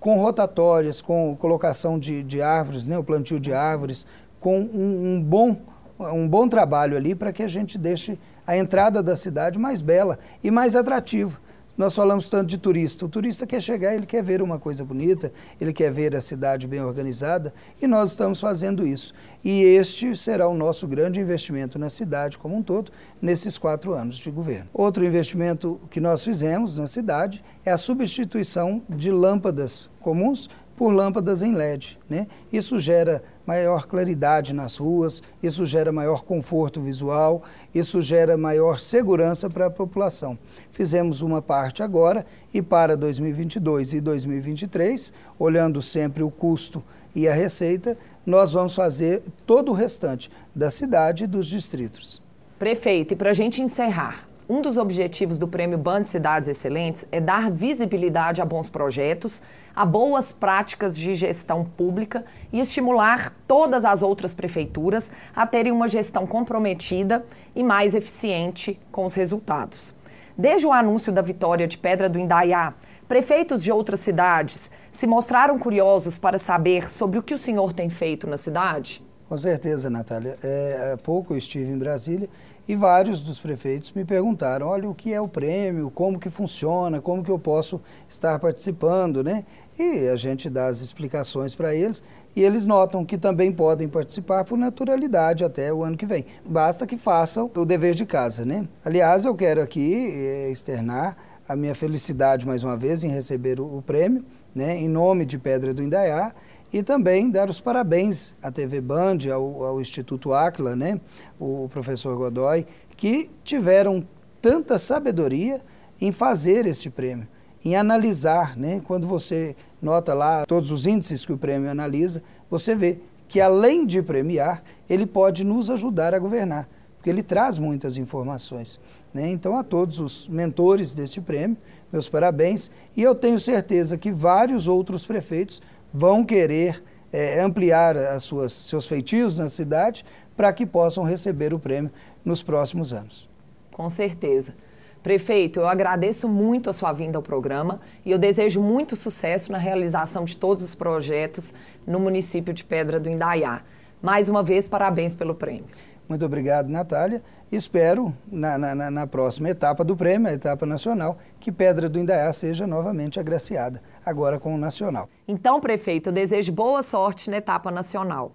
com 0.00 0.18
rotatórias, 0.18 1.02
com 1.02 1.36
colocação 1.36 1.98
de, 1.98 2.22
de 2.22 2.40
árvores, 2.40 2.86
né, 2.86 2.96
o 2.96 3.04
plantio 3.04 3.38
de 3.38 3.52
árvores, 3.52 4.06
com 4.40 4.58
um, 4.58 5.16
um 5.16 5.22
bom, 5.22 5.54
um 5.98 6.26
bom 6.26 6.48
trabalho 6.48 6.96
ali 6.96 7.14
para 7.14 7.30
que 7.30 7.42
a 7.42 7.48
gente 7.48 7.76
deixe 7.76 8.18
a 8.46 8.56
entrada 8.56 9.02
da 9.02 9.16
cidade 9.16 9.58
mais 9.58 9.80
bela 9.80 10.18
e 10.42 10.50
mais 10.50 10.76
atrativa. 10.76 11.38
Nós 11.76 11.92
falamos 11.92 12.28
tanto 12.28 12.46
de 12.46 12.56
turista. 12.56 13.04
O 13.04 13.08
turista 13.08 13.44
quer 13.44 13.60
chegar, 13.60 13.94
ele 13.94 14.06
quer 14.06 14.22
ver 14.22 14.40
uma 14.40 14.60
coisa 14.60 14.84
bonita, 14.84 15.32
ele 15.60 15.72
quer 15.72 15.90
ver 15.90 16.14
a 16.14 16.20
cidade 16.20 16.68
bem 16.68 16.80
organizada 16.80 17.52
e 17.82 17.86
nós 17.88 18.10
estamos 18.10 18.40
fazendo 18.40 18.86
isso. 18.86 19.12
E 19.44 19.64
este 19.64 20.16
será 20.16 20.46
o 20.46 20.54
nosso 20.54 20.86
grande 20.86 21.18
investimento 21.18 21.76
na 21.76 21.90
cidade 21.90 22.38
como 22.38 22.56
um 22.56 22.62
todo, 22.62 22.92
nesses 23.20 23.58
quatro 23.58 23.92
anos 23.92 24.18
de 24.18 24.30
governo. 24.30 24.68
Outro 24.72 25.04
investimento 25.04 25.80
que 25.90 26.00
nós 26.00 26.22
fizemos 26.22 26.76
na 26.76 26.86
cidade 26.86 27.42
é 27.64 27.72
a 27.72 27.76
substituição 27.76 28.80
de 28.88 29.10
lâmpadas 29.10 29.90
comuns 30.00 30.48
por 30.76 30.92
lâmpadas 30.92 31.42
em 31.42 31.54
LED. 31.54 31.98
Né? 32.08 32.26
Isso 32.52 32.78
gera 32.78 33.22
maior 33.46 33.86
claridade 33.86 34.52
nas 34.52 34.76
ruas, 34.76 35.22
isso 35.42 35.66
gera 35.66 35.92
maior 35.92 36.22
conforto 36.22 36.80
visual, 36.80 37.42
isso 37.74 38.00
gera 38.00 38.36
maior 38.36 38.80
segurança 38.80 39.50
para 39.50 39.66
a 39.66 39.70
população. 39.70 40.38
Fizemos 40.70 41.20
uma 41.20 41.42
parte 41.42 41.82
agora 41.82 42.26
e 42.52 42.62
para 42.62 42.96
2022 42.96 43.92
e 43.94 44.00
2023, 44.00 45.12
olhando 45.38 45.82
sempre 45.82 46.22
o 46.22 46.30
custo 46.30 46.82
e 47.14 47.28
a 47.28 47.34
receita, 47.34 47.96
nós 48.26 48.52
vamos 48.52 48.74
fazer 48.74 49.22
todo 49.46 49.70
o 49.70 49.74
restante 49.74 50.30
da 50.54 50.70
cidade 50.70 51.24
e 51.24 51.26
dos 51.26 51.46
distritos. 51.46 52.22
Prefeito, 52.58 53.12
e 53.12 53.16
para 53.16 53.30
a 53.30 53.34
gente 53.34 53.60
encerrar, 53.60 54.26
um 54.48 54.60
dos 54.60 54.76
objetivos 54.76 55.38
do 55.38 55.48
Prêmio 55.48 55.78
Band 55.78 56.04
Cidades 56.04 56.48
Excelentes 56.48 57.06
é 57.10 57.20
dar 57.20 57.50
visibilidade 57.50 58.42
a 58.42 58.44
bons 58.44 58.68
projetos, 58.68 59.42
a 59.74 59.86
boas 59.86 60.32
práticas 60.32 60.96
de 60.96 61.14
gestão 61.14 61.64
pública 61.64 62.24
e 62.52 62.60
estimular 62.60 63.32
todas 63.48 63.84
as 63.84 64.02
outras 64.02 64.34
prefeituras 64.34 65.10
a 65.34 65.46
terem 65.46 65.72
uma 65.72 65.88
gestão 65.88 66.26
comprometida 66.26 67.24
e 67.56 67.64
mais 67.64 67.94
eficiente 67.94 68.78
com 68.92 69.06
os 69.06 69.14
resultados. 69.14 69.94
Desde 70.36 70.66
o 70.66 70.72
anúncio 70.72 71.12
da 71.12 71.22
vitória 71.22 71.66
de 71.66 71.78
Pedra 71.78 72.08
do 72.08 72.18
Indaiá, 72.18 72.74
prefeitos 73.08 73.62
de 73.62 73.72
outras 73.72 74.00
cidades 74.00 74.70
se 74.90 75.06
mostraram 75.06 75.58
curiosos 75.58 76.18
para 76.18 76.38
saber 76.38 76.90
sobre 76.90 77.18
o 77.18 77.22
que 77.22 77.32
o 77.32 77.38
senhor 77.38 77.72
tem 77.72 77.88
feito 77.88 78.26
na 78.26 78.36
cidade? 78.36 79.02
Com 79.28 79.38
certeza, 79.38 79.88
Natália. 79.88 80.36
É, 80.42 80.92
há 80.92 80.98
pouco 80.98 81.32
eu 81.32 81.38
estive 81.38 81.70
em 81.70 81.78
Brasília 81.78 82.28
e 82.66 82.74
vários 82.74 83.22
dos 83.22 83.38
prefeitos 83.38 83.92
me 83.92 84.04
perguntaram, 84.04 84.66
olha, 84.66 84.88
o 84.88 84.94
que 84.94 85.12
é 85.12 85.20
o 85.20 85.28
prêmio, 85.28 85.90
como 85.90 86.18
que 86.18 86.30
funciona, 86.30 87.00
como 87.00 87.22
que 87.22 87.30
eu 87.30 87.38
posso 87.38 87.80
estar 88.08 88.38
participando, 88.38 89.22
né? 89.22 89.44
E 89.78 90.08
a 90.08 90.16
gente 90.16 90.48
dá 90.48 90.66
as 90.66 90.80
explicações 90.80 91.54
para 91.54 91.74
eles 91.74 92.02
e 92.34 92.42
eles 92.42 92.66
notam 92.66 93.04
que 93.04 93.18
também 93.18 93.52
podem 93.52 93.88
participar 93.88 94.44
por 94.44 94.56
naturalidade 94.56 95.44
até 95.44 95.72
o 95.72 95.82
ano 95.84 95.96
que 95.96 96.06
vem. 96.06 96.24
Basta 96.44 96.86
que 96.86 96.96
façam 96.96 97.50
o 97.54 97.64
dever 97.64 97.94
de 97.94 98.06
casa, 98.06 98.44
né? 98.44 98.66
Aliás, 98.84 99.24
eu 99.24 99.34
quero 99.34 99.60
aqui 99.60 100.08
eh, 100.12 100.50
externar 100.50 101.16
a 101.48 101.54
minha 101.54 101.74
felicidade 101.74 102.46
mais 102.46 102.62
uma 102.62 102.76
vez 102.76 103.04
em 103.04 103.08
receber 103.08 103.60
o, 103.60 103.78
o 103.78 103.82
prêmio, 103.82 104.24
né? 104.54 104.76
Em 104.76 104.88
nome 104.88 105.24
de 105.26 105.38
Pedra 105.38 105.74
do 105.74 105.82
Indaiá 105.82 106.32
e 106.74 106.82
também 106.82 107.30
dar 107.30 107.48
os 107.48 107.60
parabéns 107.60 108.34
à 108.42 108.50
TV 108.50 108.80
Band, 108.80 109.18
ao, 109.32 109.64
ao 109.64 109.80
Instituto 109.80 110.32
Aquila, 110.34 110.74
né? 110.74 111.00
o 111.38 111.68
professor 111.68 112.16
Godoy, 112.16 112.66
que 112.96 113.30
tiveram 113.44 114.04
tanta 114.42 114.76
sabedoria 114.76 115.62
em 116.00 116.10
fazer 116.10 116.66
este 116.66 116.90
prêmio, 116.90 117.28
em 117.64 117.76
analisar. 117.76 118.56
Né? 118.56 118.82
Quando 118.84 119.06
você 119.06 119.54
nota 119.80 120.12
lá 120.14 120.44
todos 120.46 120.72
os 120.72 120.84
índices 120.84 121.24
que 121.24 121.32
o 121.32 121.38
prêmio 121.38 121.70
analisa, 121.70 122.20
você 122.50 122.74
vê 122.74 122.98
que 123.28 123.40
além 123.40 123.86
de 123.86 124.02
premiar, 124.02 124.60
ele 124.90 125.06
pode 125.06 125.44
nos 125.44 125.70
ajudar 125.70 126.12
a 126.12 126.18
governar, 126.18 126.68
porque 126.96 127.08
ele 127.08 127.22
traz 127.22 127.56
muitas 127.56 127.96
informações. 127.96 128.80
Né? 129.14 129.30
Então, 129.30 129.56
a 129.56 129.62
todos 129.62 130.00
os 130.00 130.26
mentores 130.26 130.92
deste 130.92 131.20
prêmio, 131.20 131.56
meus 131.92 132.08
parabéns, 132.08 132.68
e 132.96 133.02
eu 133.02 133.14
tenho 133.14 133.38
certeza 133.38 133.96
que 133.96 134.10
vários 134.10 134.66
outros 134.66 135.06
prefeitos 135.06 135.62
vão 135.94 136.24
querer 136.24 136.82
é, 137.12 137.40
ampliar 137.40 137.96
as 137.96 138.24
suas, 138.24 138.52
seus 138.52 138.88
feitios 138.88 139.38
na 139.38 139.48
cidade 139.48 140.04
para 140.36 140.52
que 140.52 140.66
possam 140.66 141.04
receber 141.04 141.54
o 141.54 141.58
prêmio 141.60 141.92
nos 142.24 142.42
próximos 142.42 142.92
anos. 142.92 143.30
Com 143.70 143.88
certeza. 143.88 144.52
Prefeito, 145.00 145.60
eu 145.60 145.68
agradeço 145.68 146.28
muito 146.28 146.68
a 146.68 146.72
sua 146.72 146.92
vinda 146.92 147.18
ao 147.18 147.22
programa 147.22 147.80
e 148.04 148.10
eu 148.10 148.18
desejo 148.18 148.60
muito 148.60 148.96
sucesso 148.96 149.52
na 149.52 149.58
realização 149.58 150.24
de 150.24 150.36
todos 150.36 150.64
os 150.64 150.74
projetos 150.74 151.54
no 151.86 152.00
município 152.00 152.52
de 152.52 152.64
Pedra 152.64 152.98
do 152.98 153.08
Indaiá. 153.08 153.62
Mais 154.02 154.28
uma 154.28 154.42
vez, 154.42 154.66
parabéns 154.66 155.14
pelo 155.14 155.34
prêmio. 155.34 155.66
Muito 156.08 156.24
obrigado, 156.24 156.68
Natália. 156.68 157.22
Espero, 157.52 158.12
na, 158.30 158.58
na, 158.58 158.90
na, 158.90 159.06
próxima 159.06 159.48
etapa 159.48 159.84
do 159.84 159.96
prêmio, 159.96 160.28
a 160.28 160.32
etapa 160.32 160.66
nacional, 160.66 161.18
que 161.38 161.52
Pedra 161.52 161.88
do 161.88 162.00
Indaiá 162.00 162.32
seja 162.32 162.66
novamente 162.66 163.20
agraciada, 163.20 163.80
agora 164.04 164.38
com 164.38 164.54
o 164.54 164.58
nacional. 164.58 165.08
Então, 165.26 165.60
prefeito, 165.60 166.08
eu 166.08 166.12
desejo 166.12 166.52
boa 166.52 166.82
sorte 166.82 167.30
na 167.30 167.38
etapa 167.38 167.70
nacional. 167.70 168.32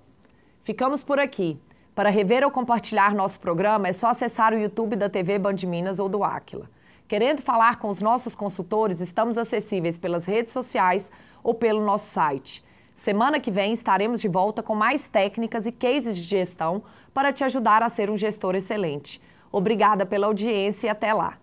Ficamos 0.63 1.03
por 1.03 1.19
aqui. 1.19 1.59
Para 1.95 2.09
rever 2.09 2.43
ou 2.43 2.51
compartilhar 2.51 3.13
nosso 3.13 3.39
programa, 3.39 3.87
é 3.87 3.93
só 3.93 4.07
acessar 4.07 4.53
o 4.53 4.59
YouTube 4.59 4.95
da 4.95 5.09
TV 5.09 5.37
Band 5.37 5.55
Minas 5.67 5.99
ou 5.99 6.07
do 6.07 6.23
Aquila. 6.23 6.69
Querendo 7.07 7.41
falar 7.41 7.77
com 7.77 7.89
os 7.89 8.01
nossos 8.01 8.35
consultores, 8.35 9.01
estamos 9.01 9.37
acessíveis 9.37 9.97
pelas 9.97 10.25
redes 10.25 10.53
sociais 10.53 11.11
ou 11.43 11.53
pelo 11.53 11.83
nosso 11.83 12.05
site. 12.11 12.63
Semana 12.95 13.39
que 13.39 13.49
vem 13.49 13.73
estaremos 13.73 14.21
de 14.21 14.27
volta 14.27 14.61
com 14.61 14.75
mais 14.75 15.07
técnicas 15.07 15.65
e 15.65 15.71
cases 15.71 16.15
de 16.15 16.23
gestão 16.23 16.83
para 17.13 17.33
te 17.33 17.43
ajudar 17.43 17.81
a 17.81 17.89
ser 17.89 18.09
um 18.09 18.17
gestor 18.17 18.55
excelente. 18.55 19.21
Obrigada 19.51 20.05
pela 20.05 20.27
audiência 20.27 20.87
e 20.87 20.89
até 20.89 21.13
lá! 21.13 21.37